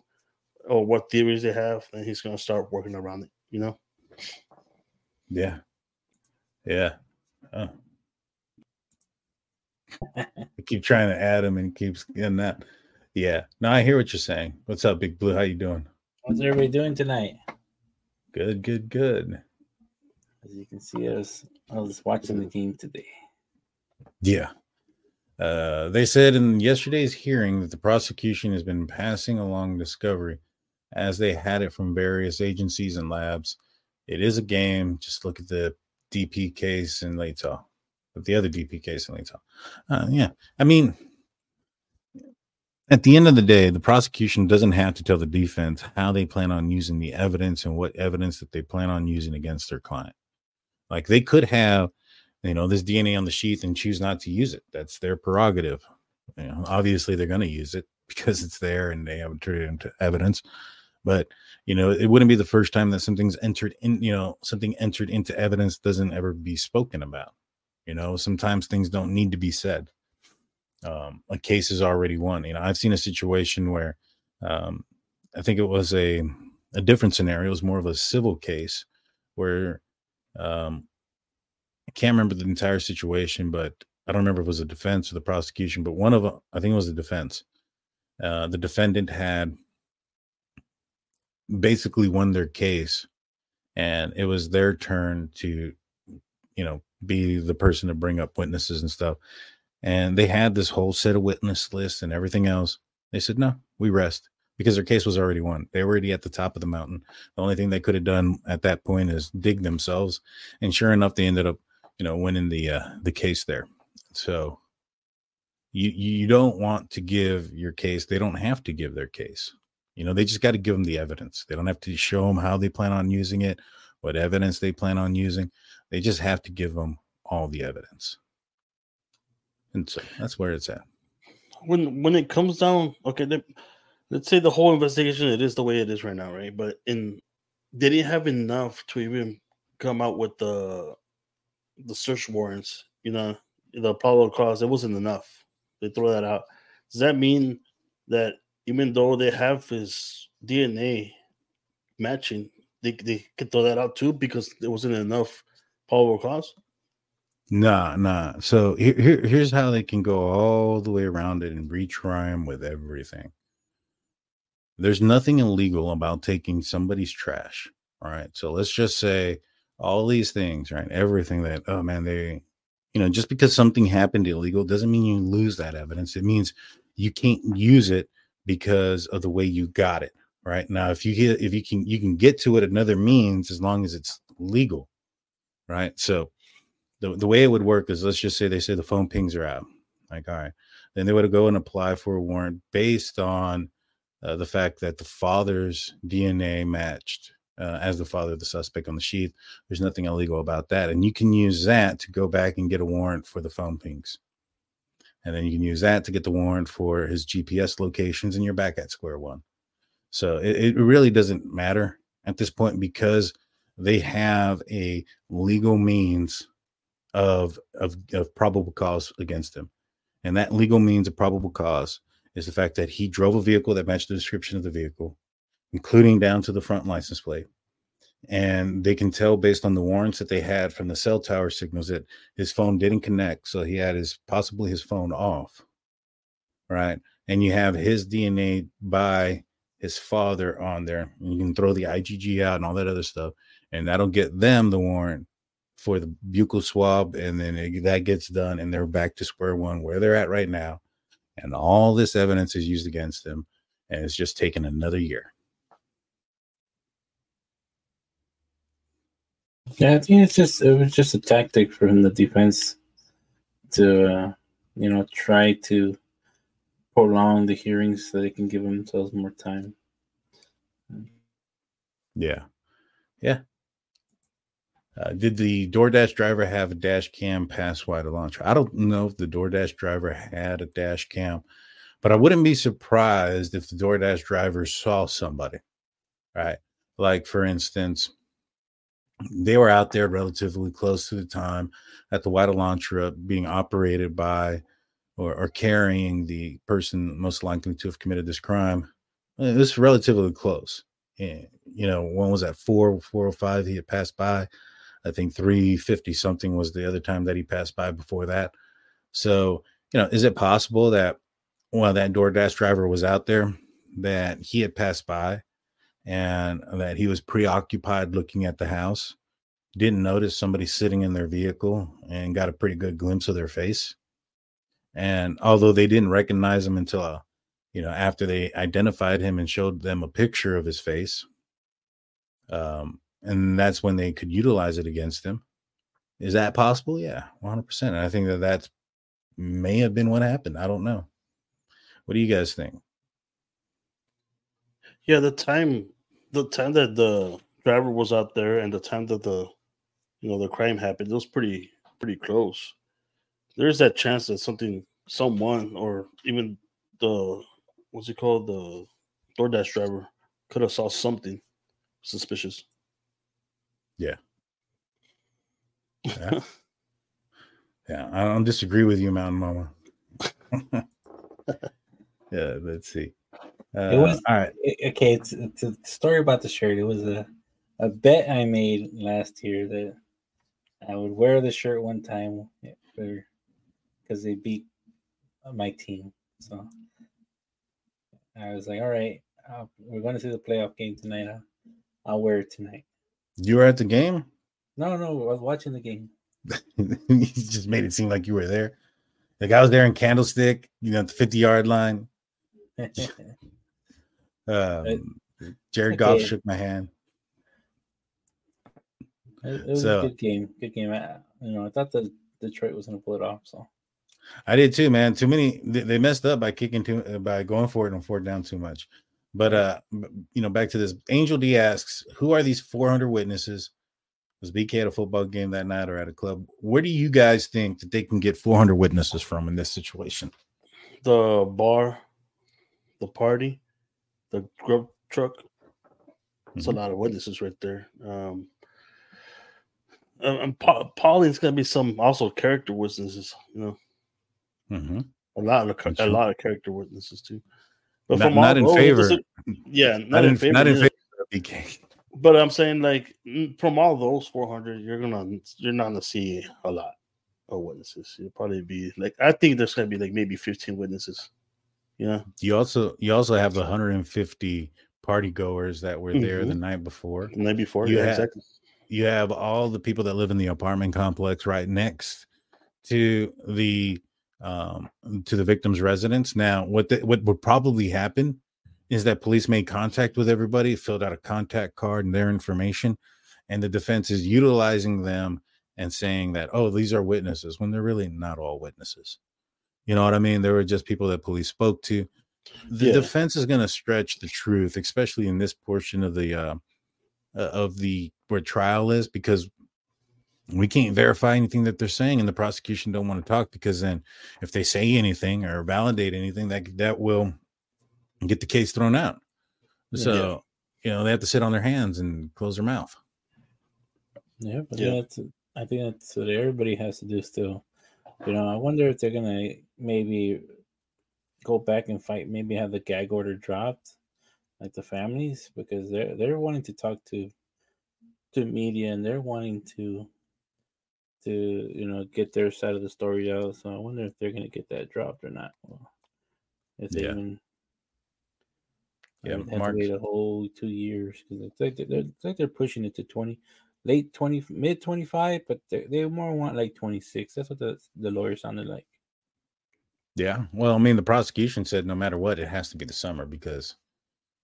[0.67, 3.29] or what theories they have, and he's going to start working around it.
[3.51, 3.79] You know.
[5.29, 5.57] Yeah.
[6.65, 6.93] Yeah.
[7.53, 7.69] Oh.
[10.17, 10.25] I
[10.65, 12.63] keep trying to add him and keeps getting that.
[13.13, 13.43] Yeah.
[13.61, 14.53] No, I hear what you're saying.
[14.65, 15.33] What's up, Big Blue?
[15.33, 15.85] How you doing?
[16.25, 17.35] How's everybody doing tonight?
[18.31, 19.41] Good, good, good.
[20.45, 23.05] As you can see, I was, I was watching the game today.
[24.21, 24.49] Yeah.
[25.39, 30.39] Uh, they said in yesterday's hearing that the prosecution has been passing along discovery
[30.95, 33.57] as they had it from various agencies and labs.
[34.07, 34.97] It is a game.
[34.99, 35.75] Just look at the
[36.11, 37.63] DP case in Latah,
[38.15, 39.39] the other DP case in Latah.
[39.89, 40.29] Uh, yeah.
[40.59, 40.93] I mean,
[42.89, 46.11] at the end of the day, the prosecution doesn't have to tell the defense how
[46.11, 49.69] they plan on using the evidence and what evidence that they plan on using against
[49.69, 50.15] their client.
[50.89, 51.89] Like they could have,
[52.43, 54.63] you know, this DNA on the sheath and choose not to use it.
[54.71, 55.81] That's their prerogative.
[56.37, 59.61] You know, obviously they're going to use it because it's there and they haven't turned
[59.61, 60.43] it into evidence.
[61.05, 61.27] But
[61.65, 64.01] you know, it wouldn't be the first time that something's entered in.
[64.01, 67.33] You know, something entered into evidence doesn't ever be spoken about.
[67.85, 69.87] You know, sometimes things don't need to be said
[70.85, 72.43] um, a case is already won.
[72.43, 73.95] You know, I've seen a situation where
[74.41, 74.83] um,
[75.35, 76.23] I think it was a
[76.75, 77.47] a different scenario.
[77.47, 78.85] It was more of a civil case
[79.35, 79.81] where
[80.39, 80.87] um,
[81.87, 83.73] I can't remember the entire situation, but
[84.07, 85.83] I don't remember if it was a defense or the prosecution.
[85.83, 87.43] But one of them, I think it was the defense.
[88.21, 89.57] Uh, the defendant had
[91.59, 93.05] basically won their case,
[93.75, 95.73] and it was their turn to,
[96.55, 99.17] you know, be the person to bring up witnesses and stuff.
[99.81, 102.79] And they had this whole set of witness lists and everything else.
[103.11, 105.67] They said, no, we rest because their case was already won.
[105.71, 107.01] They were already at the top of the mountain.
[107.35, 110.21] The only thing they could have done at that point is dig themselves.
[110.61, 111.57] And sure enough, they ended up,
[111.97, 113.67] you know, winning the uh, the case there.
[114.13, 114.59] So
[115.71, 118.05] you you don't want to give your case.
[118.05, 119.53] They don't have to give their case.
[119.95, 121.45] You know, they just got to give them the evidence.
[121.47, 123.59] They don't have to show them how they plan on using it,
[124.01, 125.51] what evidence they plan on using.
[125.89, 128.17] They just have to give them all the evidence.
[129.73, 130.81] And so that's where it's at.
[131.65, 133.43] When when it comes down, okay, they,
[134.09, 136.55] let's say the whole investigation it is the way it is right now, right?
[136.55, 137.21] But in
[137.71, 139.39] they didn't have enough to even
[139.79, 140.95] come out with the
[141.85, 143.35] the search warrants, you know,
[143.73, 144.61] the probable cause.
[144.61, 145.45] it wasn't enough.
[145.81, 146.43] They throw that out.
[146.91, 147.59] Does that mean
[148.07, 151.11] that even though they have his DNA
[151.99, 152.49] matching,
[152.81, 155.43] they, they could throw that out too because there wasn't enough
[155.87, 156.53] probable cause?
[157.49, 158.39] Nah, nah.
[158.39, 162.31] So here, here, here's how they can go all the way around it and retry
[162.31, 163.31] them with everything.
[164.77, 167.69] There's nothing illegal about taking somebody's trash.
[168.01, 168.29] All right.
[168.33, 169.39] So let's just say
[169.77, 170.89] all these things, right?
[170.91, 172.41] Everything that, oh man, they,
[172.93, 176.15] you know, just because something happened illegal doesn't mean you lose that evidence.
[176.15, 176.53] It means
[176.95, 178.09] you can't use it
[178.45, 180.13] because of the way you got it.
[180.45, 183.49] Right now, if you get, if you can, you can get to it another means
[183.49, 184.89] as long as it's legal.
[185.69, 185.97] Right.
[185.97, 186.31] So
[186.99, 189.35] the, the way it would work is let's just say they say the phone pings
[189.35, 189.65] are out.
[190.11, 190.51] Like, all right.
[190.95, 193.69] Then they would go and apply for a warrant based on
[194.21, 198.87] uh, the fact that the father's DNA matched uh, as the father of the suspect
[198.87, 199.33] on the sheath.
[199.67, 200.89] There's nothing illegal about that.
[200.89, 203.77] And you can use that to go back and get a warrant for the phone
[203.77, 204.19] pings.
[205.25, 208.43] And then you can use that to get the warrant for his GPS locations, and
[208.43, 209.41] you're back at square one.
[210.11, 213.33] So it, it really doesn't matter at this point because
[213.77, 216.47] they have a legal means
[217.13, 219.69] of, of, of probable cause against him.
[220.23, 221.99] And that legal means of probable cause
[222.35, 225.17] is the fact that he drove a vehicle that matched the description of the vehicle
[225.73, 227.47] including down to the front license plate.
[228.29, 231.49] And they can tell based on the warrants that they had from the cell tower
[231.49, 232.05] signals that
[232.35, 233.47] his phone didn't connect.
[233.47, 235.61] So he had his possibly his phone off.
[236.69, 236.99] Right.
[237.27, 239.43] And you have his DNA by
[239.79, 241.13] his father on there.
[241.19, 243.33] And you can throw the IGG out and all that other stuff.
[243.71, 245.27] And that'll get them the warrant
[245.77, 247.15] for the buccal swab.
[247.15, 248.59] And then it, that gets done.
[248.59, 250.79] And they're back to square one where they're at right now.
[251.37, 253.45] And all this evidence is used against them.
[253.89, 255.32] And it's just taken another year.
[259.71, 262.77] Yeah, I think it's just it was just a tactic from the defense
[263.71, 264.33] to uh,
[264.75, 265.97] you know try to
[266.95, 269.73] prolong the hearings so they can give themselves more time.
[272.15, 272.43] Yeah,
[273.21, 273.39] yeah.
[274.95, 278.39] Uh, did the DoorDash driver have a dash cam pass while the launch?
[278.41, 281.43] I don't know if the DoorDash driver had a dash cam,
[282.01, 285.57] but I wouldn't be surprised if the DoorDash driver saw somebody,
[286.35, 286.57] right?
[286.99, 288.11] Like, for instance,
[289.31, 291.71] they were out there relatively close to the time
[292.11, 294.61] that the white Elantra being operated by
[295.17, 298.89] or, or, carrying the person most likely to have committed this crime.
[299.39, 300.83] Uh, it was relatively close.
[301.19, 303.67] And, you know, one was at four, four or five.
[303.67, 304.47] he had passed by.
[305.05, 308.53] I think 350 something was the other time that he passed by before that.
[309.11, 311.17] So, you know, is it possible that
[311.69, 313.53] while that DoorDash driver was out there,
[313.97, 315.43] that he had passed by
[316.05, 319.15] and that he was preoccupied looking at the house,
[319.77, 323.47] didn't notice somebody sitting in their vehicle and got a pretty good glimpse of their
[323.47, 323.95] face.
[324.93, 327.19] And although they didn't recognize him until, uh,
[327.73, 331.25] you know, after they identified him and showed them a picture of his face,
[332.49, 335.43] um, and that's when they could utilize it against him.
[336.19, 336.99] Is that possible?
[336.99, 337.87] Yeah, 100%.
[337.87, 338.69] And I think that that
[339.37, 340.57] may have been what happened.
[340.57, 341.07] I don't know.
[342.05, 342.75] What do you guys think?
[345.05, 345.87] Yeah, the time
[346.33, 349.47] the time that the driver was out there and the time that the
[350.19, 352.73] you know the crime happened, it was pretty pretty close.
[353.55, 356.57] There's that chance that something, someone, or even
[356.99, 357.41] the
[357.91, 358.85] what's it called, the
[359.39, 360.07] DoorDash driver
[360.49, 361.39] could have saw something
[362.01, 362.63] suspicious.
[363.97, 364.15] Yeah.
[366.03, 366.39] Yeah.
[367.89, 369.69] yeah, I don't disagree with you, Mountain Mama.
[372.31, 373.13] yeah, let's see.
[373.75, 374.53] Uh, it was all right.
[374.85, 376.77] okay, it's, it's a story about the shirt.
[376.77, 377.25] It was a
[377.79, 379.95] a bet I made last year that
[380.87, 382.47] I would wear the shirt one time
[382.95, 383.25] for
[384.01, 384.65] because they beat
[385.53, 386.11] my team.
[386.39, 386.67] So
[388.39, 391.27] I was like, all right, uh, we're going to see the playoff game tonight.
[391.27, 391.43] I'll,
[392.05, 392.85] I'll wear it tonight.
[393.37, 394.25] You were at the game?
[394.77, 396.09] No, no, I was watching the game.
[396.77, 398.77] you just made it seem like you were there.
[399.39, 402.07] Like I was there in Candlestick, you know, at the 50 yard line.
[404.47, 405.19] um,
[405.71, 405.97] Jared okay.
[405.97, 406.89] Goff shook my hand.
[409.43, 410.49] It, it was so, a good game.
[410.59, 410.91] Good game.
[410.91, 412.09] I, you know, I thought that
[412.41, 413.41] Detroit was going to pull it off.
[413.43, 413.67] So
[414.47, 415.13] I did too, man.
[415.13, 415.61] Too many.
[415.63, 418.43] They, they messed up by kicking too uh, by going for it and fourth down
[418.43, 418.87] too much.
[419.33, 419.79] But uh,
[420.33, 420.93] you know, back to this.
[421.09, 423.71] Angel D asks, "Who are these 400 witnesses?"
[424.41, 426.45] Was BK at a football game that night or at a club?
[426.59, 430.31] Where do you guys think that they can get 400 witnesses from in this situation?
[431.03, 431.97] The bar,
[432.99, 433.61] the party,
[434.33, 435.31] the grub truck.
[436.55, 436.77] It's mm-hmm.
[436.77, 437.87] a lot of witnesses right there.
[438.05, 438.47] Um,
[440.19, 443.77] and pa- Pauline's gonna be some also character witnesses, you know.
[444.71, 444.99] Mm-hmm.
[445.37, 447.41] A lot of a lot of character witnesses too.
[448.07, 449.09] But not, from not in favor.
[449.65, 450.53] yeah, not, not in, in, favor.
[450.53, 451.79] Not in favor of BK.
[452.15, 453.15] But I'm saying like
[453.57, 456.93] from all those 400, you're gonna you're not gonna see a lot
[457.49, 458.15] of witnesses.
[458.19, 461.29] You'll probably be like I think there's gonna be like maybe 15 witnesses.
[461.97, 462.21] Yeah.
[462.41, 466.49] You also you also have the 150 party goers that were there mm-hmm.
[466.49, 467.29] the night before.
[467.33, 468.41] The night before, you yeah, have, exactly.
[468.87, 472.25] You have all the people that live in the apartment complex right next
[472.85, 474.01] to the
[474.41, 474.89] um
[475.25, 476.35] to the victim's residence.
[476.35, 478.39] Now, what the, what would probably happen
[478.89, 482.97] is that police made contact with everybody, filled out a contact card and their information,
[483.49, 485.41] and the defense is utilizing them
[485.77, 489.19] and saying that, oh, these are witnesses when they're really not all witnesses.
[489.85, 490.41] You know what I mean?
[490.41, 492.07] There were just people that police spoke to.
[492.71, 492.93] The yeah.
[492.93, 496.55] defense is going to stretch the truth, especially in this portion of the uh,
[497.35, 499.49] uh, of the where trial is, because
[500.49, 503.81] we can't verify anything that they're saying, and the prosecution don't want to talk because
[503.81, 504.03] then
[504.41, 507.33] if they say anything or validate anything, that that will
[508.27, 509.19] get the case thrown out.
[509.95, 510.43] So
[510.83, 510.89] yeah.
[510.89, 512.95] you know they have to sit on their hands and close their mouth.
[514.39, 515.01] Yeah, but yeah.
[515.01, 515.19] That's,
[515.55, 517.63] I think that's what everybody has to do still.
[518.25, 520.41] You know, I wonder if they're gonna maybe
[521.43, 523.95] go back and fight, maybe have the gag order dropped,
[524.59, 527.29] like the families, because they're they're wanting to talk to
[528.33, 530.07] to media and they're wanting to
[531.25, 533.55] to you know get their side of the story out.
[533.55, 535.53] So I wonder if they're gonna get that dropped or not.
[535.63, 535.91] Well,
[536.79, 537.11] if they yeah.
[537.11, 537.39] even
[539.23, 542.47] yeah, have to wait a whole two years because it's like they're, it's like they're
[542.47, 543.39] pushing it to twenty,
[543.85, 547.33] late twenty, mid twenty five, but they, more want like twenty six.
[547.33, 548.85] That's what the the lawyer sounded like.
[550.15, 552.93] Yeah, well, I mean, the prosecution said no matter what, it has to be the
[552.93, 553.75] summer because,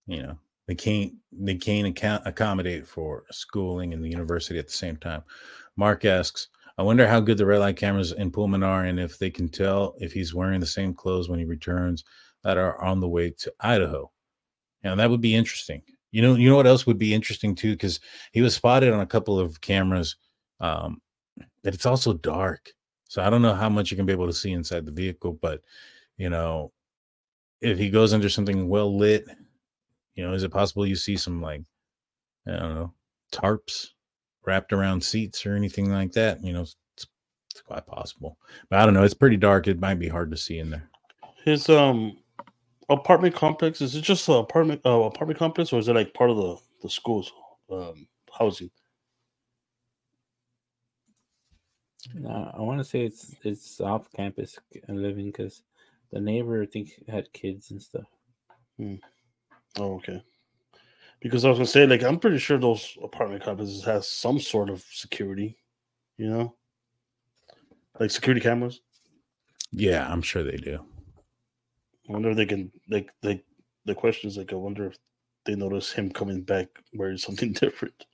[0.06, 4.72] you know, they can't they can't account, accommodate for schooling and the university at the
[4.72, 5.22] same time.
[5.76, 9.18] Mark asks, I wonder how good the red light cameras in Pullman are, and if
[9.18, 12.04] they can tell if he's wearing the same clothes when he returns
[12.42, 14.10] that are on the way to Idaho.
[14.82, 15.82] Yeah, that would be interesting.
[16.12, 18.00] You know, you know what else would be interesting too, because
[18.32, 20.16] he was spotted on a couple of cameras.
[20.60, 21.00] Um,
[21.62, 22.70] that it's also dark,
[23.08, 25.38] so I don't know how much you can be able to see inside the vehicle.
[25.40, 25.62] But
[26.16, 26.72] you know,
[27.60, 29.26] if he goes under something well lit,
[30.14, 31.62] you know, is it possible you see some like
[32.46, 32.94] I don't know
[33.32, 33.88] tarps
[34.44, 36.42] wrapped around seats or anything like that?
[36.42, 38.36] You know, it's, it's quite possible,
[38.68, 39.04] but I don't know.
[39.04, 39.68] It's pretty dark.
[39.68, 40.88] It might be hard to see in there.
[41.44, 42.18] His um
[42.90, 43.80] apartment complex?
[43.80, 46.56] Is it just an apartment uh, apartment complex, or is it like part of the
[46.82, 47.32] the school's
[47.70, 48.70] um, housing?
[52.14, 55.62] No, I want to say it's it's off campus living because
[56.12, 58.06] the neighbor I think had kids and stuff.
[58.76, 58.96] Hmm.
[59.78, 60.22] Oh, okay.
[61.20, 64.70] Because I was gonna say, like, I'm pretty sure those apartment complexes has some sort
[64.70, 65.58] of security,
[66.16, 66.54] you know,
[67.98, 68.80] like security cameras.
[69.70, 70.84] Yeah, I'm sure they do.
[72.08, 73.44] I wonder if they can like like
[73.84, 74.96] the question is like I wonder if
[75.46, 78.06] they notice him coming back wearing something different.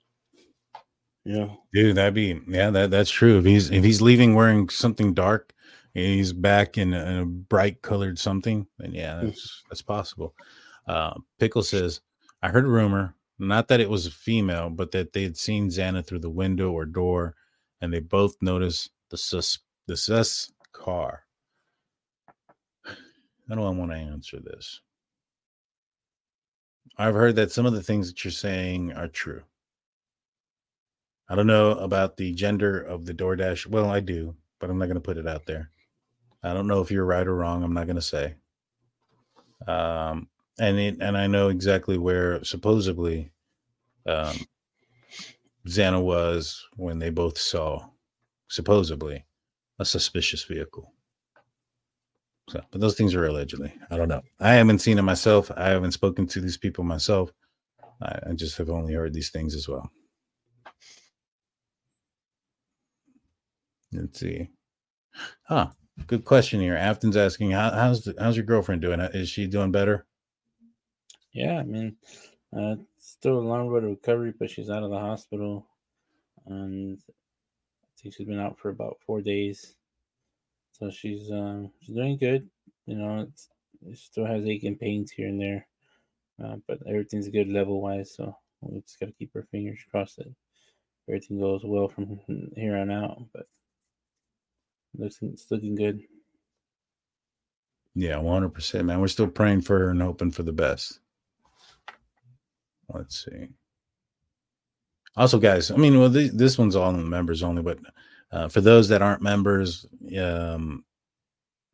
[1.25, 1.49] Yeah.
[1.73, 3.39] Dude, that'd be yeah, that that's true.
[3.39, 5.53] If he's if he's leaving wearing something dark
[5.95, 9.27] and he's back in a, in a bright colored something, then yeah, hmm.
[9.27, 10.35] that's that's possible.
[10.87, 12.01] Uh Pickle says,
[12.43, 15.69] I heard a rumor, not that it was a female, but that they had seen
[15.69, 17.35] Xana through the window or door,
[17.81, 21.26] and they both noticed the sus the sus car.
[23.49, 24.81] How do I want to answer this?
[26.99, 29.43] I've heard that some of the things that you're saying are true.
[31.29, 33.67] I don't know about the gender of the DoorDash.
[33.67, 35.71] Well, I do, but I'm not going to put it out there.
[36.43, 37.63] I don't know if you're right or wrong.
[37.63, 38.35] I'm not going to say.
[39.67, 40.29] Um,
[40.59, 43.33] and it, and I know exactly where supposedly
[44.07, 44.37] um,
[45.67, 47.89] Xana was when they both saw
[48.49, 49.25] supposedly
[49.79, 50.93] a suspicious vehicle.
[52.49, 53.73] So, but those things are allegedly.
[53.91, 54.23] I don't know.
[54.41, 55.51] I haven't seen it myself.
[55.57, 57.33] I haven't spoken to these people myself.
[58.03, 59.91] I, I just have only heard these things as well.
[63.93, 64.51] Let's see.
[65.45, 65.71] Huh.
[66.07, 66.77] Good question here.
[66.77, 69.01] Afton's asking, How, how's the, how's your girlfriend doing?
[69.01, 70.07] Is she doing better?
[71.33, 71.97] Yeah, I mean,
[72.57, 75.67] uh, still a long road to recovery, but she's out of the hospital,
[76.47, 79.76] and I think she's been out for about four days.
[80.79, 82.49] So she's um, she's doing good.
[82.87, 83.29] You know,
[83.89, 85.67] it still has aching pains here and there,
[86.45, 88.15] uh, but everything's good level wise.
[88.15, 90.33] So we just gotta keep our fingers crossed that
[91.09, 92.21] everything goes well from
[92.57, 93.23] here on out.
[93.33, 93.47] But
[94.99, 96.03] looks it's looking good.
[97.95, 99.01] Yeah, one hundred percent, man.
[99.01, 101.01] We're still praying for her and hoping for the best.
[102.93, 103.49] Let's see.
[105.17, 107.79] Also, guys, I mean, well, this, this one's all members only, but
[108.37, 109.87] uh, for those that aren't members,
[110.21, 110.85] um,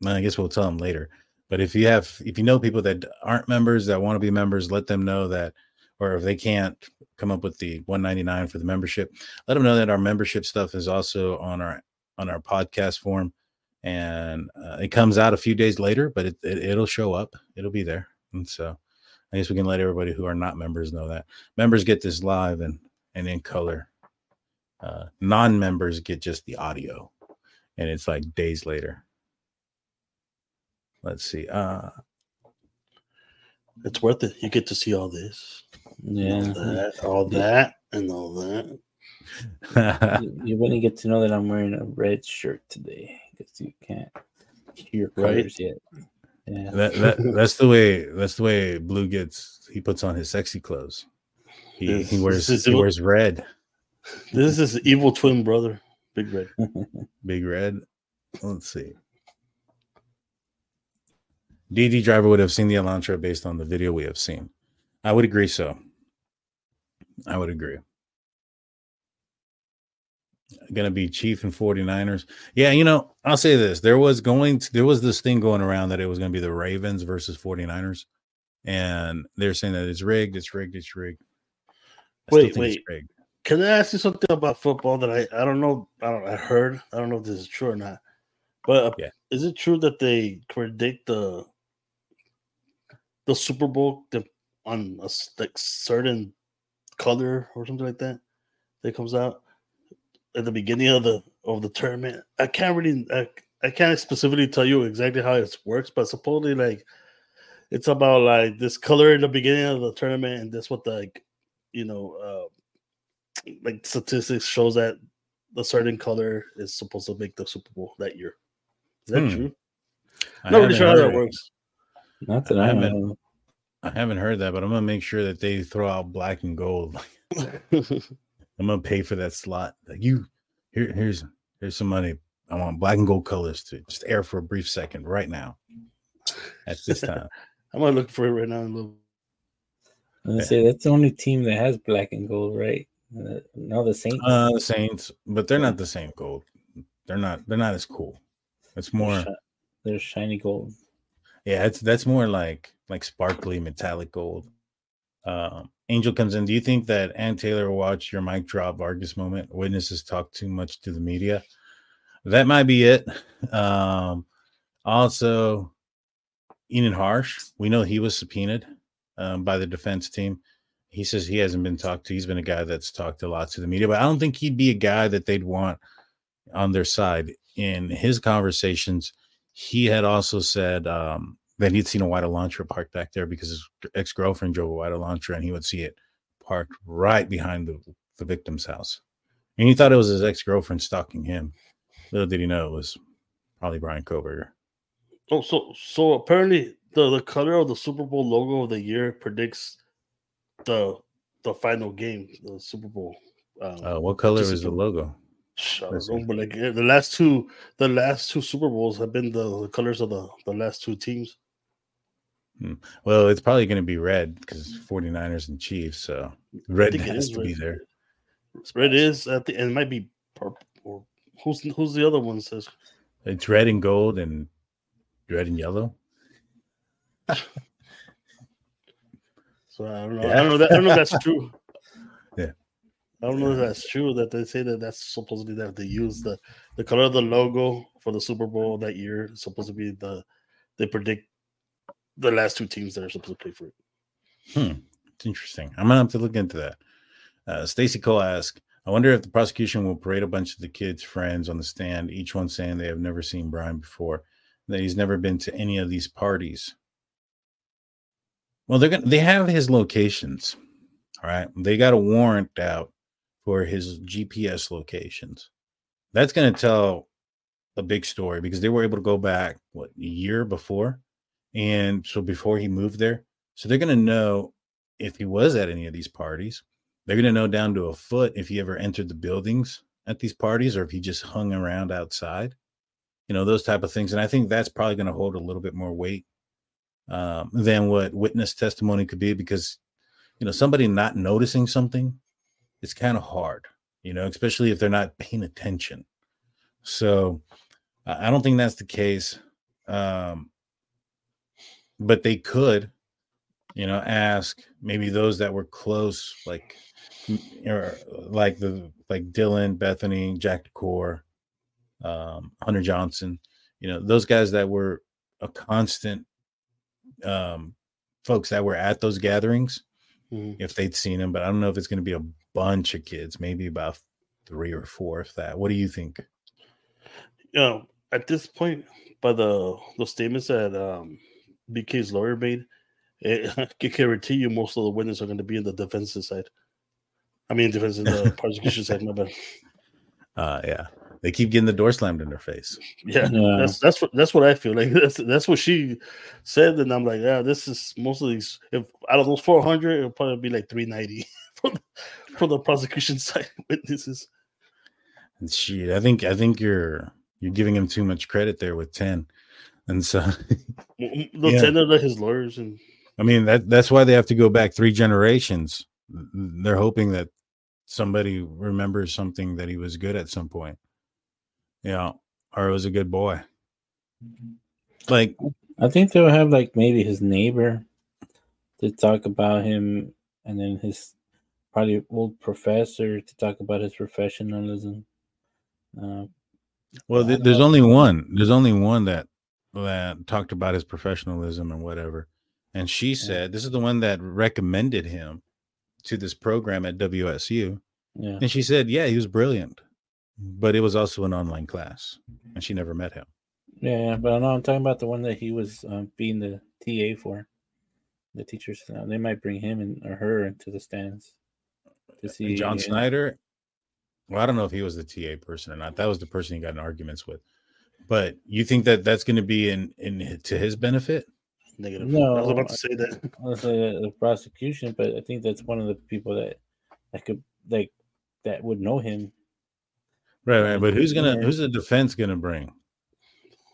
[0.05, 1.09] I guess we'll tell them later.
[1.49, 4.31] But if you have, if you know people that aren't members that want to be
[4.31, 5.53] members, let them know that,
[5.99, 6.77] or if they can't
[7.17, 9.13] come up with the 199 for the membership,
[9.47, 11.83] let them know that our membership stuff is also on our
[12.17, 13.33] on our podcast form,
[13.83, 17.35] and uh, it comes out a few days later, but it, it it'll show up,
[17.57, 18.77] it'll be there, and so
[19.33, 21.25] I guess we can let everybody who are not members know that
[21.57, 22.79] members get this live and
[23.15, 23.89] and in color
[24.83, 27.09] uh, non-members get just the audio,
[27.77, 29.05] and it's like days later.
[31.03, 31.47] Let's see.
[31.47, 31.89] Uh,
[33.85, 34.35] it's worth it.
[34.41, 35.63] You get to see all this,
[36.01, 38.79] yeah, all that, all that and all that.
[40.43, 44.09] you wouldn't get to know that I'm wearing a red shirt today because you can't
[44.75, 45.59] hear colors right?
[45.59, 45.77] yet.
[46.45, 48.03] Yeah, that, that, that's the way.
[48.03, 49.69] That's the way Blue gets.
[49.71, 51.05] He puts on his sexy clothes.
[51.73, 53.45] He, he wears he wears red.
[54.31, 55.79] This is evil twin brother,
[56.13, 56.47] Big Red.
[57.25, 57.79] Big Red.
[58.41, 58.93] Let's see.
[61.71, 64.49] DD driver would have seen the Elantra based on the video we have seen.
[65.03, 65.77] I would agree so.
[67.25, 67.77] I would agree.
[70.71, 72.25] Going to be Chief and 49ers.
[72.55, 73.79] Yeah, you know, I'll say this.
[73.79, 76.35] There was going to, there was this thing going around that it was going to
[76.35, 78.05] be the Ravens versus 49ers.
[78.65, 81.21] And they're saying that it's rigged, it's rigged, it's rigged.
[82.31, 82.83] I wait, wait.
[82.87, 83.12] Rigged.
[83.43, 86.35] Can I ask you something about football that I, I don't know I don't I
[86.35, 87.99] heard I don't know if this is true or not,
[88.65, 89.09] but uh, yeah.
[89.31, 91.45] is it true that they predict the
[93.25, 94.05] the Super Bowl
[94.65, 96.33] on a like certain
[96.97, 98.19] color or something like that
[98.81, 99.41] that comes out
[100.35, 102.23] at the beginning of the of the tournament?
[102.39, 103.27] I can't really I,
[103.61, 106.85] I can't specifically tell you exactly how it works, but supposedly like
[107.71, 110.91] it's about like this color in the beginning of the tournament and this what the
[110.91, 111.23] like
[111.73, 112.52] you know uh
[113.63, 114.97] like statistics shows that
[115.57, 118.35] a certain color is supposed to make the Super Bowl that year.
[119.07, 119.29] Is that hmm.
[119.29, 119.55] true?
[120.43, 121.51] I'm not really sure how that works.
[122.21, 123.01] Not that I, I haven't.
[123.01, 123.17] Know.
[123.83, 126.57] I haven't heard that, but I'm gonna make sure that they throw out black and
[126.57, 126.97] gold.
[127.37, 129.75] I'm gonna pay for that slot.
[129.87, 130.25] Like you,
[130.71, 131.25] here, here's
[131.59, 132.15] here's some money.
[132.49, 135.57] I want black and gold colors to just air for a brief second right now.
[136.67, 137.27] At this time,
[137.73, 138.61] I'm gonna look for it right now.
[138.61, 138.95] A little.
[140.25, 140.41] I yeah.
[140.43, 142.87] say that's the only team that has black and gold, right?
[143.17, 144.23] Uh, no, the Saints.
[144.25, 146.43] Uh, the Saints, but they're not the same gold.
[147.05, 147.47] They're not.
[147.47, 148.19] They're not as cool.
[148.75, 149.15] It's more.
[149.15, 149.35] They're,
[149.83, 150.73] they're shiny gold.
[151.45, 154.47] Yeah, it's that's more like like sparkly metallic gold.
[155.25, 156.45] Um, Angel comes in.
[156.45, 159.53] Do you think that Anne Taylor will watch your mic drop Vargas moment?
[159.53, 161.43] Witnesses talk too much to the media.
[162.25, 163.05] That might be it.
[163.51, 164.25] Um,
[164.85, 165.71] also,
[166.71, 167.39] Ian Harsh.
[167.57, 168.65] We know he was subpoenaed
[169.17, 170.39] um, by the defense team
[170.93, 172.13] he says he hasn't been talked to.
[172.13, 174.35] He's been a guy that's talked a lot to the media, but I don't think
[174.35, 175.79] he'd be a guy that they'd want
[176.53, 177.31] on their side.
[177.55, 179.11] In his conversations,
[179.53, 183.49] he had also said um, that he'd seen a white Elantra parked back there because
[183.49, 185.95] his ex girlfriend drove a white Elantra and he would see it
[186.45, 187.79] parked right behind the,
[188.17, 189.01] the victim's house.
[189.57, 191.53] And he thought it was his ex girlfriend stalking him.
[192.11, 192.95] Little did he know it was
[193.59, 194.49] probably Bryan Kohberger.
[195.31, 199.11] Oh, so so apparently the, the color of the Super Bowl logo of the year
[199.11, 199.77] predicts
[200.65, 200.95] the
[201.43, 203.15] the final game, the Super Bowl.
[203.61, 205.15] Um, uh, what color is the logo?
[205.81, 209.31] I don't know, but like the last two, the last two Super Bowls have been
[209.31, 211.37] the, the colors of the the last two teams.
[212.59, 212.73] Hmm.
[213.05, 215.99] Well, it's probably going to be red because 49ers and Chiefs.
[215.99, 216.31] So
[216.67, 217.47] red has to red.
[217.47, 217.81] be there.
[218.75, 221.05] Red is at the and it might be purple or
[221.43, 222.67] who's who's the other one says
[223.25, 224.47] it's red and gold and
[225.29, 225.93] red and yellow.
[229.73, 230.27] so I don't know.
[230.27, 230.33] Yeah.
[230.33, 230.57] I don't know.
[230.59, 231.51] That, I don't know if that's true.
[232.35, 232.51] Yeah.
[233.21, 236.21] I don't know if that's true that they say that that's supposedly that they use
[236.21, 236.37] the
[236.77, 239.91] the color of the logo for the Super Bowl that year is supposed to be
[239.91, 240.23] the
[240.77, 241.27] they predict
[242.17, 243.73] the last two teams that are supposed to play for it.
[244.53, 244.79] Hmm.
[245.15, 245.71] It's interesting.
[245.77, 246.77] I'm gonna have to look into that.
[247.45, 250.69] Uh, Stacy Cole asked, I wonder if the prosecution will parade a bunch of the
[250.69, 254.23] kids' friends on the stand, each one saying they have never seen Bryan before,
[254.67, 256.75] that he's never been to any of these parties.
[258.67, 260.55] Well, they're gonna they have his locations.
[261.23, 261.47] All right.
[261.57, 262.91] They got a warrant out
[263.45, 265.49] for his GPS locations.
[266.13, 267.07] That's gonna tell
[267.77, 270.99] a big story because they were able to go back what a year before.
[271.55, 273.23] And so before he moved there.
[273.55, 274.53] So they're gonna know
[274.99, 276.63] if he was at any of these parties
[277.05, 280.33] they're to know down to a foot if he ever entered the buildings at these
[280.33, 282.55] parties or if he just hung around outside.
[283.27, 284.13] You know, those type of things.
[284.13, 286.25] And I think that's probably to hold a little bit more weight
[287.09, 289.77] um, than what witness testimony could be because,
[290.39, 292.17] you know, somebody not noticing something,
[292.81, 293.65] it's kind of hard,
[294.03, 296.05] you know, especially if they're not paying attention.
[296.83, 297.41] So
[298.05, 299.39] I don't think that's the case.
[299.87, 300.49] Um,
[301.99, 302.91] but they could,
[303.75, 306.75] you know, ask maybe those that were close, like
[307.65, 311.23] or like the like Dylan, Bethany, Jack Core,
[312.03, 313.39] um, Hunter Johnson,
[313.79, 315.01] you know, those guys that were
[315.41, 316.25] a constant
[317.25, 317.73] um,
[318.25, 319.83] folks that were at those gatherings,
[320.31, 320.61] mm-hmm.
[320.61, 321.31] if they'd seen him.
[321.31, 323.99] But I don't know if it's going to be a bunch of kids, maybe about
[324.45, 325.57] three or four, if that.
[325.57, 326.19] What do you think?
[327.51, 328.85] You know, at this point,
[329.21, 331.17] by the the statements that um,
[331.71, 332.65] BK's lawyer made,
[333.21, 335.73] it, I can guarantee you most of the witnesses are going to be in the
[335.73, 336.45] defensive side.
[337.49, 339.31] I mean, defense in the prosecution side, my bad.
[340.35, 340.87] Uh, yeah,
[341.23, 342.77] they keep getting the door slammed in their face.
[343.05, 344.91] Yeah, yeah, that's that's what that's what I feel like.
[344.93, 345.97] That's that's what she
[346.43, 348.59] said, and I'm like, yeah, this is most of these.
[348.71, 351.81] If out of those 400, it'll probably be like 390 for the,
[352.37, 354.27] for the prosecution side witnesses.
[355.39, 358.91] And she, I think, I think you're you're giving him too much credit there with
[358.93, 359.25] 10,
[359.87, 360.19] and so
[360.99, 361.61] mm, the yeah.
[361.61, 362.77] 10 of his lawyers and.
[363.19, 365.85] I mean that that's why they have to go back three generations
[366.33, 367.29] they're hoping that
[367.85, 370.77] somebody remembers something that he was good at some point.
[371.83, 372.13] Yeah,
[372.55, 373.41] or was a good boy.
[375.09, 375.37] Like
[375.79, 377.85] I think they'll have like maybe his neighbor
[378.79, 380.13] to talk about him
[380.45, 381.13] and then his
[381.73, 385.05] probably old professor to talk about his professionalism.
[386.01, 386.25] Uh,
[387.07, 388.29] well, th- there's only one.
[388.33, 389.27] There's only one that
[389.73, 392.27] that talked about his professionalism and whatever.
[392.73, 395.43] And she said, "This is the one that recommended him
[396.03, 397.79] to this program at WSU.
[398.15, 398.37] Yeah.
[398.41, 399.81] And she said, yeah, he was brilliant,
[400.37, 402.19] but it was also an online class,
[402.55, 403.25] and she never met him.
[403.81, 406.39] Yeah, yeah but I know I'm talking about the one that he was um, being
[406.39, 407.47] the TA for.
[408.35, 411.35] The teachers, uh, they might bring him and or her into the stands
[412.21, 413.37] to see John Snyder.
[414.27, 415.97] Well, I don't know if he was the TA person or not.
[415.97, 417.41] That was the person he got in arguments with.
[418.07, 421.27] But you think that that's going to be in in to his benefit?
[421.77, 422.07] negative.
[422.07, 423.31] No, I was about to say that.
[423.39, 426.59] I was say the prosecution, but I think that's one of the people that
[427.11, 427.91] that could like
[428.45, 429.31] that would know him.
[430.45, 430.77] Right, right.
[430.77, 432.71] But who's gonna who's the defense gonna bring?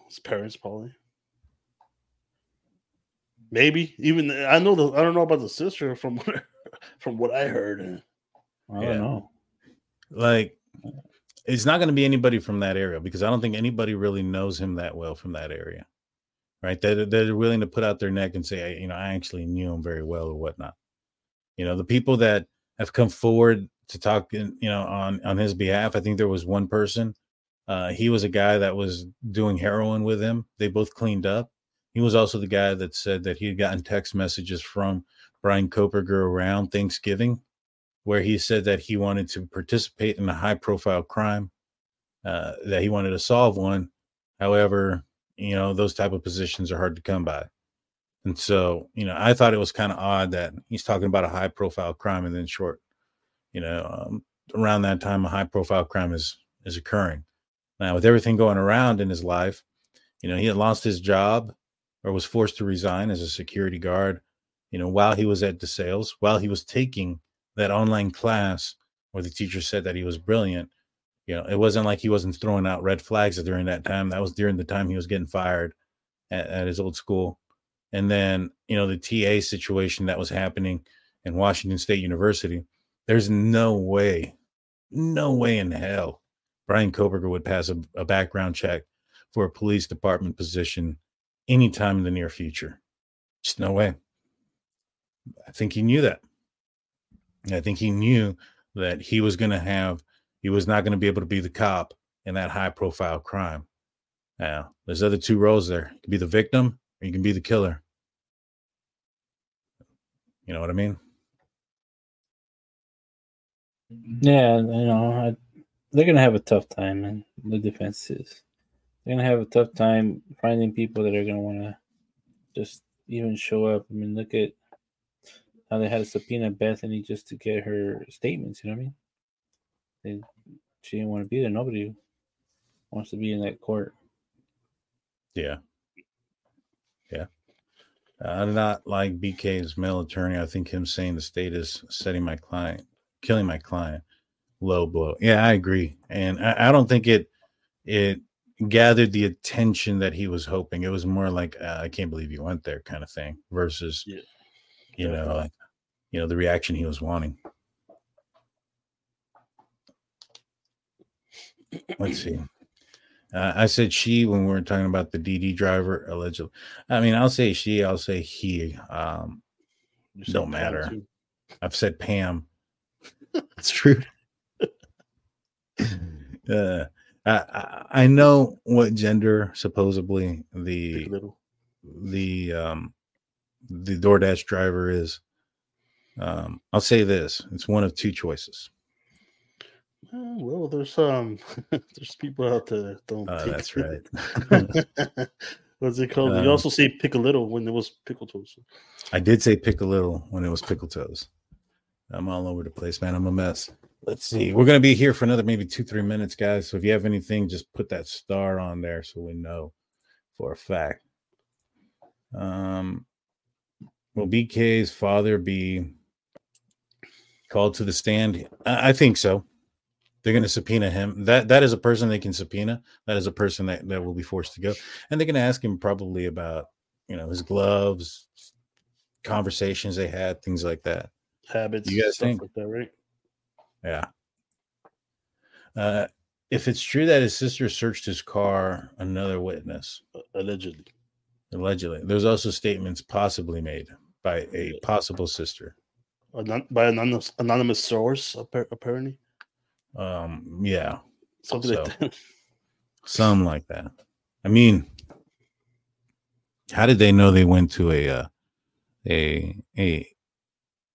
[0.07, 0.93] His parents, probably.
[3.51, 6.43] Maybe even I know the I don't know about the sister from what,
[6.99, 8.01] from what I heard.
[8.72, 9.32] I don't know.
[10.11, 10.57] Like
[11.45, 14.22] it's not going to be anybody from that area because I don't think anybody really
[14.22, 15.88] knows him that well from that area
[16.61, 16.80] right?
[16.82, 19.45] That they're, they're willing to put out their neck and say, you know, I actually
[19.45, 20.76] knew him very well or whatnot.
[21.57, 22.47] You know, the people that
[22.78, 25.95] have come forward to talk, you know, on on his behalf.
[25.95, 27.15] I think there was one person.
[27.67, 30.45] Uh, he was a guy that was doing heroin with him.
[30.57, 31.51] They both cleaned up.
[31.93, 35.05] He was also the guy that said that he had gotten text messages from
[35.43, 37.41] Bryan Kohberger around Thanksgiving,
[38.03, 41.51] where he said that he wanted to participate in a high profile crime,
[42.25, 43.89] uh, that he wanted to solve one.
[44.39, 45.03] However,
[45.39, 47.45] you know those type of positions are hard to come by
[48.25, 51.23] and so you know i thought it was kind of odd that he's talking about
[51.23, 52.81] a high profile crime and then short
[53.54, 54.24] you know um,
[54.56, 57.24] around that time a high profile crime is is occurring
[57.80, 59.64] now with everything going around in his life
[60.22, 61.54] you know he had lost his job
[62.04, 64.22] or was forced to resign as a security guard
[64.72, 67.20] you know while he was at DeSales while he was taking
[67.56, 68.76] that online class
[69.12, 70.70] where the teacher said that he was brilliant
[71.30, 74.10] you know, it wasn't like he wasn't throwing out red flags during that time.
[74.10, 75.76] That was during the time he was getting fired
[76.32, 77.39] at, at his old school.
[77.93, 80.82] And then, you know, the TA situation that was happening
[81.26, 82.64] in Washington State University,
[83.10, 84.36] there's no way,
[84.91, 86.22] no way in hell
[86.68, 88.84] Bryan Kohberger would pass a, a background check
[89.34, 90.95] for a police department position
[91.47, 92.80] anytime in the near future.
[93.43, 93.95] Just no way.
[95.47, 96.20] I think he knew that.
[97.51, 98.38] I think he knew
[98.76, 100.03] that he was going to have,
[100.43, 101.95] he was not going to be able to be the cop
[102.28, 103.66] in that high profile crime.
[104.38, 105.89] Now, there's other two roles there.
[105.95, 107.82] You can be the victim or you can be the killer.
[110.45, 110.99] You know what I mean?
[113.89, 115.61] Yeah, you know, I,
[115.91, 118.43] they're gonna have a tough time, and the defense is
[119.05, 121.77] they're gonna have a tough time finding people that are gonna want to
[122.55, 123.85] just even show up.
[123.89, 124.51] I mean, look at
[125.69, 128.63] how they had to subpoena Bethany just to get her statements.
[128.63, 130.21] You know what I mean?
[130.21, 131.49] They, she didn't want to be there.
[131.49, 131.93] Nobody
[132.91, 133.93] wants to be in that court.
[135.35, 135.57] Yeah.
[137.11, 137.25] Yeah.
[138.21, 140.37] I'm not like BK's male attorney.
[140.37, 142.85] I think him saying the state is setting my client,
[143.22, 144.03] killing my client,
[144.61, 145.15] low blow.
[145.20, 147.30] Yeah, I agree, and I, I don't think it
[147.86, 148.22] it
[148.67, 150.84] gathered the attention that he was hoping.
[150.84, 154.03] It was more like uh, I can't believe you went there kind of thing versus,
[154.05, 154.20] yeah.
[154.97, 155.51] you know, like,
[156.11, 157.38] you know the reaction he was wanting.
[161.99, 162.39] Let's see.
[163.32, 166.51] Uh, I said she when we were talking about the DD driver allegedly.
[166.89, 167.84] I mean, I'll say she.
[167.84, 168.78] I'll say he.
[168.89, 169.43] Um,
[170.26, 170.91] don't matter.
[171.61, 172.47] I've said Pam.
[173.57, 174.01] it's true.
[176.49, 176.86] uh,
[177.25, 181.09] I, I know what gender supposedly the
[181.84, 182.93] the um
[183.69, 185.19] the DoorDash driver is.
[186.19, 188.69] Um, I'll say this: it's one of two choices.
[190.11, 191.39] Well, there's um,
[191.71, 193.30] there's people out there that don't.
[193.30, 194.01] Uh, that's right.
[195.80, 196.34] What's it called?
[196.34, 198.57] Um, you also say pick a little when it was pickle toes.
[199.13, 201.30] I did say pick a little when it was pickle toes.
[202.12, 203.16] I'm all over the place, man.
[203.16, 203.70] I'm a mess.
[204.05, 204.53] Let's see.
[204.53, 206.68] We're gonna be here for another maybe two, three minutes, guys.
[206.68, 209.74] So if you have anything, just put that star on there so we know
[210.38, 211.01] for a fact.
[212.36, 213.05] Um,
[214.16, 215.93] will BK's father be
[217.49, 218.47] called to the stand?
[218.66, 219.43] I, I think so.
[220.24, 221.26] They're going to subpoena him.
[221.26, 222.82] That that is a person they can subpoena.
[223.05, 224.74] That is a person that, that will be forced to go,
[225.10, 226.66] and they're going to ask him probably about
[227.07, 228.28] you know his gloves,
[229.24, 231.10] conversations they had, things like that.
[231.50, 232.91] Habits, you guys think like that, right?
[233.84, 234.06] Yeah.
[235.76, 236.08] Uh,
[236.52, 240.02] if it's true that his sister searched his car, another witness
[240.34, 240.86] allegedly.
[241.54, 243.88] Allegedly, there's also statements possibly made
[244.22, 245.76] by a possible sister,
[246.34, 248.36] by an anonymous, anonymous source,
[248.72, 249.18] apparently.
[249.97, 251.00] Um, yeah,
[251.41, 252.16] something so, like that.
[253.06, 253.91] Something like that.
[254.45, 254.86] I mean,
[256.72, 258.26] how did they know they went to a uh,
[259.08, 260.08] a a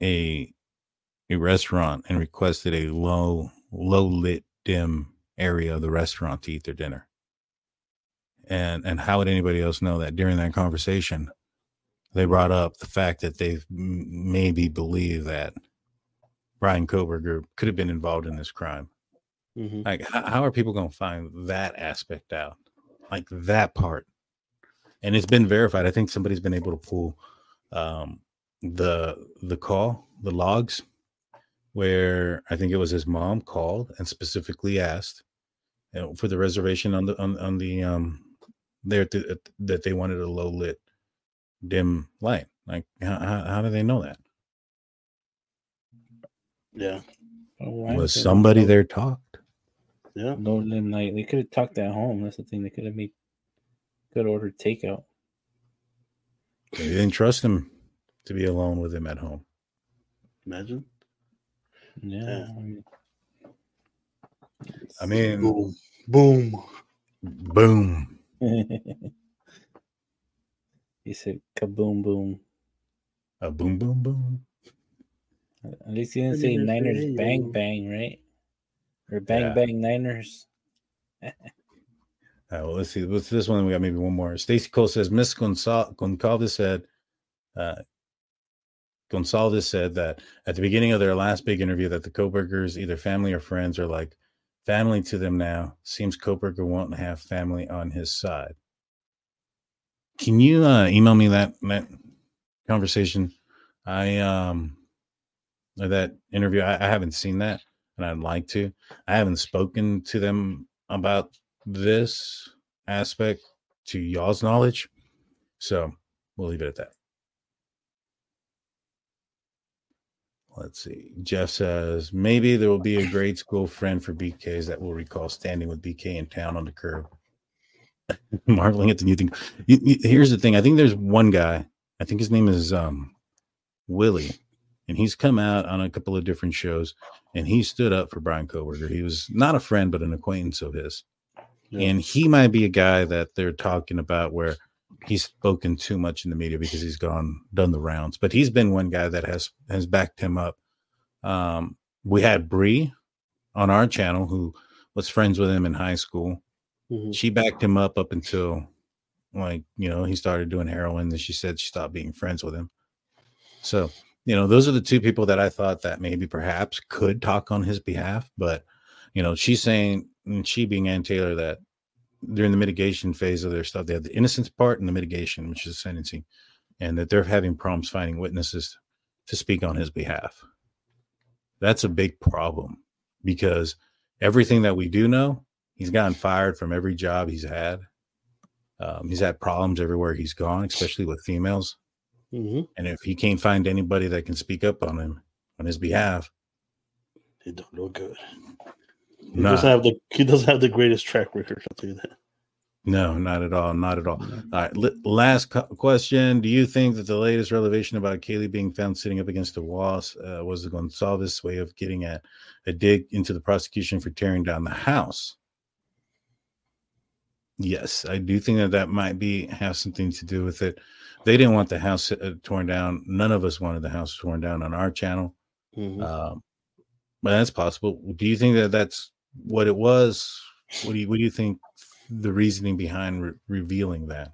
[0.05, 0.53] a
[1.31, 6.65] a restaurant and requested a low low lit dim area of the restaurant to eat
[6.65, 7.09] their dinner?
[8.47, 11.31] And and how would anybody else know that during that conversation
[12.15, 15.55] they brought up the fact that they maybe believe that
[16.61, 18.89] Bryan Kohberger could have been involved in this crime.
[19.59, 19.83] Mm-hmm.
[19.85, 22.57] Like, how, how are people going to find that aspect out?
[23.11, 24.07] Like that part.
[25.03, 25.87] And it's been verified.
[25.87, 27.19] I think somebody's been able to pull
[27.73, 28.21] um,
[28.65, 30.83] the the call, the logs,
[31.75, 35.23] where I think it was his mom called and specifically asked
[35.93, 38.25] you know, for the reservation on the on, on the um
[38.83, 40.81] there to, that they wanted a low lit
[41.67, 42.47] dim light.
[42.67, 44.19] Like, how, how do they know that?
[46.73, 47.01] Yeah.
[47.61, 49.39] Oh, was somebody there talked?
[50.15, 50.35] Yeah.
[50.39, 51.15] Low dim light.
[51.15, 52.23] They could have talked at home.
[52.23, 52.62] That's the thing.
[52.62, 53.12] They could have made
[54.12, 55.05] could order takeout.
[56.77, 57.71] They didn't trust him
[58.27, 59.45] to be alone with him at home.
[60.47, 60.85] Imagine.
[62.03, 62.47] Yeah.
[65.01, 65.75] I mean, boom,
[66.09, 66.53] boom,
[67.22, 68.18] boom.
[71.05, 72.41] he said kaboom, boom.
[73.41, 74.47] A boom, boom, boom.
[75.64, 78.20] At least he didn't say Niners bang bang, right?
[79.11, 79.55] Or bang yeah.
[79.55, 80.47] bang Niners.
[81.22, 81.31] uh,
[82.51, 83.05] well, let's see.
[83.05, 83.64] What's this one?
[83.64, 84.37] We got maybe one more.
[84.37, 86.83] Stacy Cole says Miss Gonçal- Goncalves said,
[87.57, 87.77] uh,
[89.11, 92.97] Gonçalves said that at the beginning of their last big interview that the Kohbergers, either
[92.97, 94.17] family or friends, are like
[94.67, 95.77] family to them now.
[95.83, 98.55] Seems Kohberger won't have family on his side.
[100.19, 101.89] Can you uh, email me that that
[102.67, 103.33] conversation?
[103.87, 104.77] I um
[105.77, 106.61] that interview.
[106.61, 107.61] I, I haven't seen that,
[107.97, 108.73] and I'd like to.
[109.07, 111.37] I haven't spoken to them about
[111.67, 112.49] this
[112.87, 113.41] aspect
[113.87, 114.89] to y'all's knowledge,
[115.59, 115.93] so
[116.37, 116.93] we'll leave it at that.
[120.57, 121.13] Let's see.
[121.23, 125.29] Jeff says maybe there will be a grade school friend for BKs that will recall
[125.29, 127.07] standing with BK in town on the curb.
[128.47, 129.31] marveling at the new thing.
[129.67, 130.57] Here's the thing.
[130.57, 131.67] I think there's one guy.
[132.01, 133.15] I think his name is um,
[133.89, 134.33] Willie,
[134.89, 136.95] and he's come out on a couple of different shows,
[137.35, 138.91] and he stood up for Bryan Kohberger.
[138.91, 141.05] He was not a friend, but an acquaintance of his,
[141.71, 141.89] yeah.
[141.89, 144.57] and he might be a guy that they're talking about where
[145.07, 148.17] he's spoken too much in the media because he's gone done the rounds.
[148.17, 150.59] But he's been one guy that has has backed him up.
[151.23, 152.93] Um, we had Bree
[153.55, 154.55] on our channel who
[154.95, 156.43] was friends with him in high school.
[156.91, 157.13] Mm-hmm.
[157.13, 158.67] She backed him up up until
[159.33, 161.11] like you know he started doing heroin.
[161.11, 162.71] And she said she stopped being friends with him.
[163.63, 163.91] So
[164.25, 167.51] you know those are the two people that I thought that maybe perhaps could talk
[167.51, 168.31] on his behalf.
[168.39, 168.65] But
[169.15, 170.09] you know she's saying
[170.45, 171.59] she being Anne Taylor that
[172.33, 175.49] during the mitigation phase of their stuff, they have the innocence part and the mitigation,
[175.49, 176.25] which is sentencing,
[176.81, 178.79] and that they're having problems finding witnesses
[179.27, 180.43] to speak on his behalf.
[181.61, 182.79] That's a big problem
[183.22, 183.77] because
[184.20, 185.45] everything that we do know,
[185.75, 187.81] he's gotten fired from every job he's had.
[188.81, 191.77] Um, he's had problems everywhere he's gone, especially with females.
[192.33, 192.62] Mm-hmm.
[192.77, 195.22] And if he can't find anybody that can speak up on him
[195.61, 196.31] on his behalf,
[197.47, 198.16] it don't look good.
[199.33, 199.53] He nah.
[199.53, 201.62] doesn't have the he doesn't have the greatest track record.
[201.70, 202.11] I'll tell you that.
[202.87, 203.72] No, not at all.
[203.72, 204.22] Not at all.
[204.22, 204.72] All right.
[205.05, 206.43] last question.
[206.43, 209.62] Do you think that the latest revelation about Kaylee being found sitting up against the
[209.62, 212.22] walls uh, was Goncalves' way of getting at
[212.66, 215.37] a dig into the prosecution for tearing down the house?
[217.57, 220.79] Yes, I do think that that might be have something to do with it.
[221.25, 223.03] They didn't want the house uh, torn down.
[223.07, 225.35] None of us wanted the house torn down on our channel.
[225.77, 226.03] Mm-hmm.
[226.03, 226.43] Um,
[227.22, 228.03] but that's possible.
[228.16, 229.12] Do you think that that's
[229.43, 230.41] what it was?
[230.85, 231.59] What do you What do you think
[232.11, 234.32] the reasoning behind re- revealing that?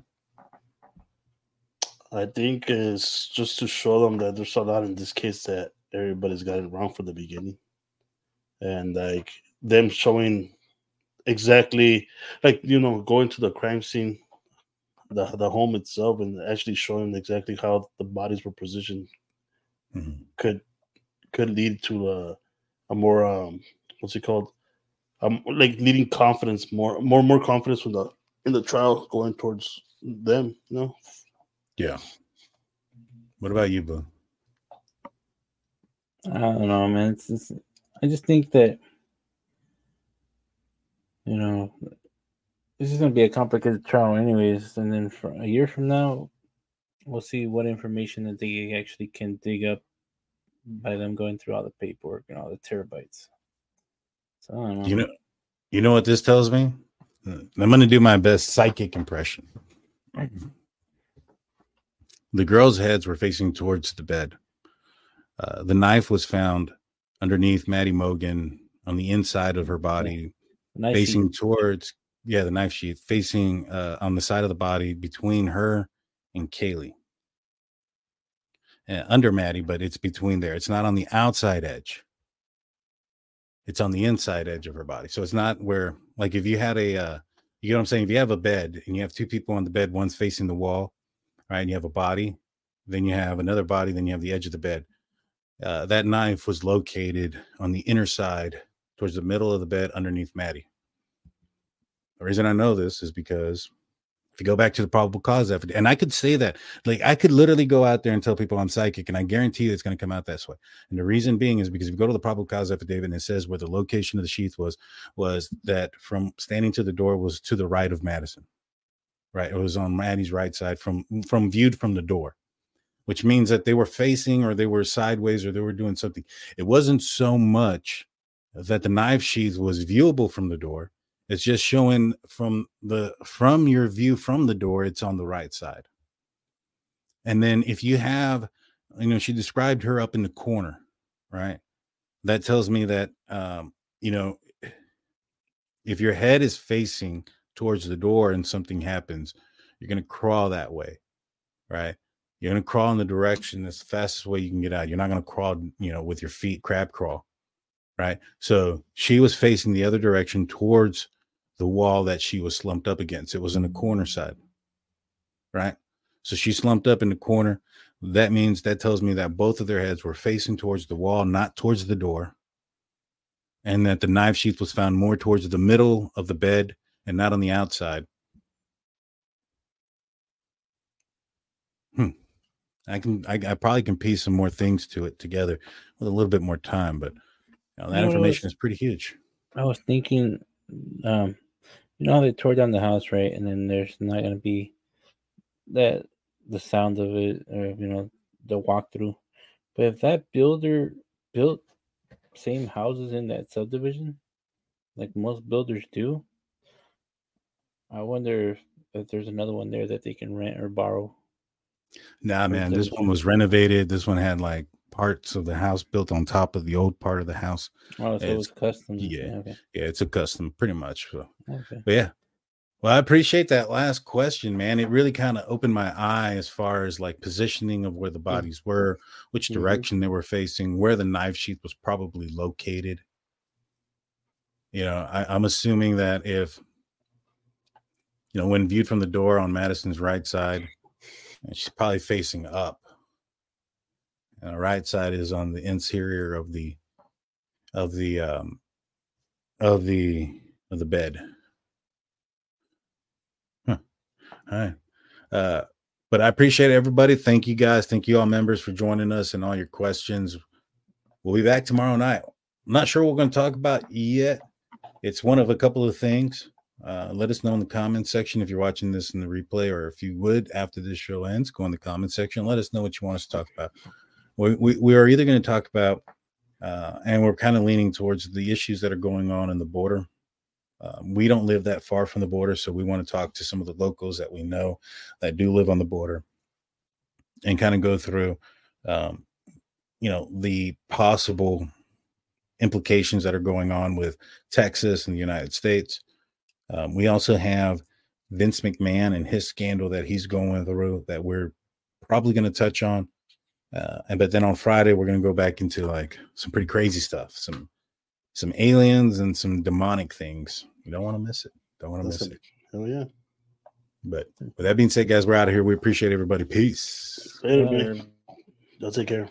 [2.12, 5.72] I think it's just to show them that there's a lot in this case that
[5.94, 7.56] everybody's got it wrong from the beginning,
[8.60, 9.30] and like
[9.62, 10.52] them showing
[11.26, 12.08] exactly
[12.42, 14.18] like you know going to the crime scene,
[15.10, 19.08] the the home itself, and actually showing exactly how the bodies were positioned
[19.94, 20.22] mm-hmm.
[20.36, 20.60] could
[21.32, 22.36] could lead to a
[22.90, 23.60] a more um
[24.00, 24.50] what's it called
[25.22, 28.08] um, like needing confidence more, more, more confidence in the
[28.46, 30.56] in the trial going towards them.
[30.68, 30.94] You know.
[31.76, 31.98] Yeah.
[33.38, 34.04] What about you, Boo?
[36.26, 37.12] I don't know, man.
[37.12, 37.52] It's, it's,
[38.02, 38.78] I just think that
[41.24, 41.72] you know
[42.78, 44.76] this is going to be a complicated trial, anyways.
[44.76, 46.30] And then for a year from now,
[47.04, 49.82] we'll see what information that they actually can dig up
[50.66, 53.28] by them going through all the paperwork and all the terabytes.
[54.40, 54.86] So know.
[54.86, 55.08] You know,
[55.70, 56.72] you know what this tells me?
[57.26, 59.46] I'm going to do my best psychic impression.
[62.32, 64.36] The girls' heads were facing towards the bed.
[65.38, 66.70] Uh, the knife was found
[67.20, 70.32] underneath Maddie Mogen on the inside of her body,
[70.80, 71.38] facing sheath.
[71.38, 75.88] towards yeah the knife sheath facing uh, on the side of the body between her
[76.34, 76.92] and Kaylee.
[78.88, 80.54] Uh, under Maddie, but it's between there.
[80.54, 82.04] It's not on the outside edge
[83.66, 85.08] it's on the inside edge of her body.
[85.08, 87.18] So it's not where like if you had a uh
[87.62, 88.04] you know what I'm saying?
[88.04, 90.46] If you have a bed and you have two people on the bed, one's facing
[90.46, 90.92] the wall,
[91.50, 91.60] right?
[91.60, 92.36] And you have a body,
[92.86, 94.86] then you have another body, then you have the edge of the bed.
[95.62, 98.62] Uh, that knife was located on the inner side
[98.98, 100.66] towards the middle of the bed underneath Maddie.
[102.18, 103.70] The reason I know this is because
[104.34, 106.56] if you go back to the probable cause affidavit, and I could say that,
[106.86, 109.64] like I could literally go out there and tell people I'm psychic, and I guarantee
[109.64, 110.56] you it's going to come out this way.
[110.88, 113.14] And the reason being is because if you go to the probable cause affidavit and
[113.14, 114.76] it says where the location of the sheath was,
[115.16, 118.46] was that from standing to the door was to the right of Madison,
[119.32, 119.50] right?
[119.50, 122.36] It was on Maddie's right side from from viewed from the door,
[123.06, 126.24] which means that they were facing or they were sideways or they were doing something.
[126.56, 128.06] It wasn't so much
[128.54, 130.90] that the knife sheath was viewable from the door
[131.30, 135.54] it's just showing from the from your view from the door, it's on the right
[135.54, 135.84] side.
[137.24, 138.48] And then if you have,
[138.98, 140.80] you know, she described her up in the corner,
[141.30, 141.60] right?
[142.24, 144.40] That tells me that um, you know,
[145.84, 147.24] if your head is facing
[147.54, 149.32] towards the door and something happens,
[149.78, 150.98] you're gonna crawl that way,
[151.68, 151.94] right?
[152.40, 154.88] You're gonna crawl in the direction that's the fastest way you can get out.
[154.88, 157.24] You're not gonna crawl, you know, with your feet crab crawl,
[158.00, 158.18] right?
[158.40, 161.06] So she was facing the other direction towards
[161.60, 163.34] the wall that she was slumped up against.
[163.34, 164.34] It was in the corner side,
[165.52, 165.76] right?
[166.22, 167.60] So she slumped up in the corner.
[168.00, 171.26] That means that tells me that both of their heads were facing towards the wall,
[171.26, 172.34] not towards the door.
[173.62, 176.74] And that the knife sheath was found more towards the middle of the bed
[177.06, 178.06] and not on the outside.
[181.94, 182.10] Hmm.
[182.88, 185.60] I can, I, I probably can piece some more things to it together
[185.98, 188.58] with a little bit more time, but you know, that you know, information was, is
[188.58, 189.14] pretty huge.
[189.54, 190.42] I was thinking,
[191.04, 191.36] um,
[192.00, 193.30] you know they tore down the house, right?
[193.30, 194.72] And then there's not gonna be
[195.72, 196.06] that
[196.48, 198.10] the sound of it, or you know,
[198.46, 199.14] the walkthrough.
[199.76, 200.94] But if that builder
[201.34, 201.60] built
[202.34, 204.18] same houses in that subdivision,
[204.96, 206.24] like most builders do,
[207.92, 208.58] I wonder if,
[208.94, 211.14] if there's another one there that they can rent or borrow.
[212.22, 213.90] Nah, man, this one was renovated.
[213.90, 217.20] This one had like parts of the house built on top of the old part
[217.20, 217.70] of the house.
[217.98, 218.96] Oh, so it's, custom.
[218.98, 219.56] Yeah, okay.
[219.74, 221.08] yeah, it's a custom, pretty much.
[221.10, 221.82] So, okay.
[221.84, 222.10] but yeah,
[222.82, 224.80] well, I appreciate that last question, man.
[224.80, 228.18] It really kind of opened my eye as far as like positioning of where the
[228.18, 228.24] mm.
[228.24, 228.98] bodies were,
[229.32, 229.60] which mm-hmm.
[229.60, 230.02] direction mm-hmm.
[230.02, 233.00] they were facing, where the knife sheath was probably located.
[234.72, 236.58] You know, I, am assuming that if,
[238.32, 240.66] you know, when viewed from the door on Madison's right side,
[241.52, 242.79] she's probably facing up.
[244.42, 246.76] And the right side is on the interior of the,
[247.74, 248.60] of the, um,
[249.60, 251.20] of the, of the bed.
[254.50, 254.74] All right.
[255.30, 255.62] Uh,
[256.10, 257.14] but I appreciate everybody.
[257.14, 257.86] Thank you guys.
[257.86, 260.36] Thank you all members for joining us and all your questions.
[261.22, 262.22] We'll be back tomorrow night.
[262.24, 264.40] I'm not sure what we're going to talk about yet.
[265.02, 266.50] It's one of a couple of things.
[266.84, 269.70] Uh, let us know in the comment section if you're watching this in the replay,
[269.70, 272.44] or if you would after this show ends, go in the comment section.
[272.44, 273.70] Let us know what you want us to talk about.
[274.40, 276.02] We, we, we are either going to talk about,
[276.62, 279.64] uh, and we're kind of leaning towards the issues that are going on in the
[279.64, 280.06] border
[280.80, 283.44] um, we don't live that far from the border, so we want to talk to
[283.44, 284.78] some of the locals that we know
[285.20, 286.24] that do live on the border
[287.44, 288.38] and kind of go through,
[288.86, 289.24] um,
[290.00, 291.68] you know, the possible
[292.60, 294.16] implications that are going on with
[294.50, 296.02] Texas and the United States.
[296.72, 297.82] Um, we also have
[298.30, 301.52] Vince McMahon and his scandal that he's going through that we're
[302.08, 303.08] probably going to touch on.
[303.74, 306.66] Uh, and but then on Friday we're going to go back into like some pretty
[306.66, 307.68] crazy stuff, some
[308.32, 310.66] some aliens and some demonic things.
[310.84, 311.52] You don't want to miss it.
[311.80, 312.38] Don't want to miss it.
[312.72, 313.04] Hell yeah.
[314.04, 315.62] But with that being said, guys, we're out of here.
[315.62, 316.44] We appreciate everybody.
[316.44, 317.38] Peace.
[317.42, 318.06] Later, man.
[318.78, 319.28] Y'all take care.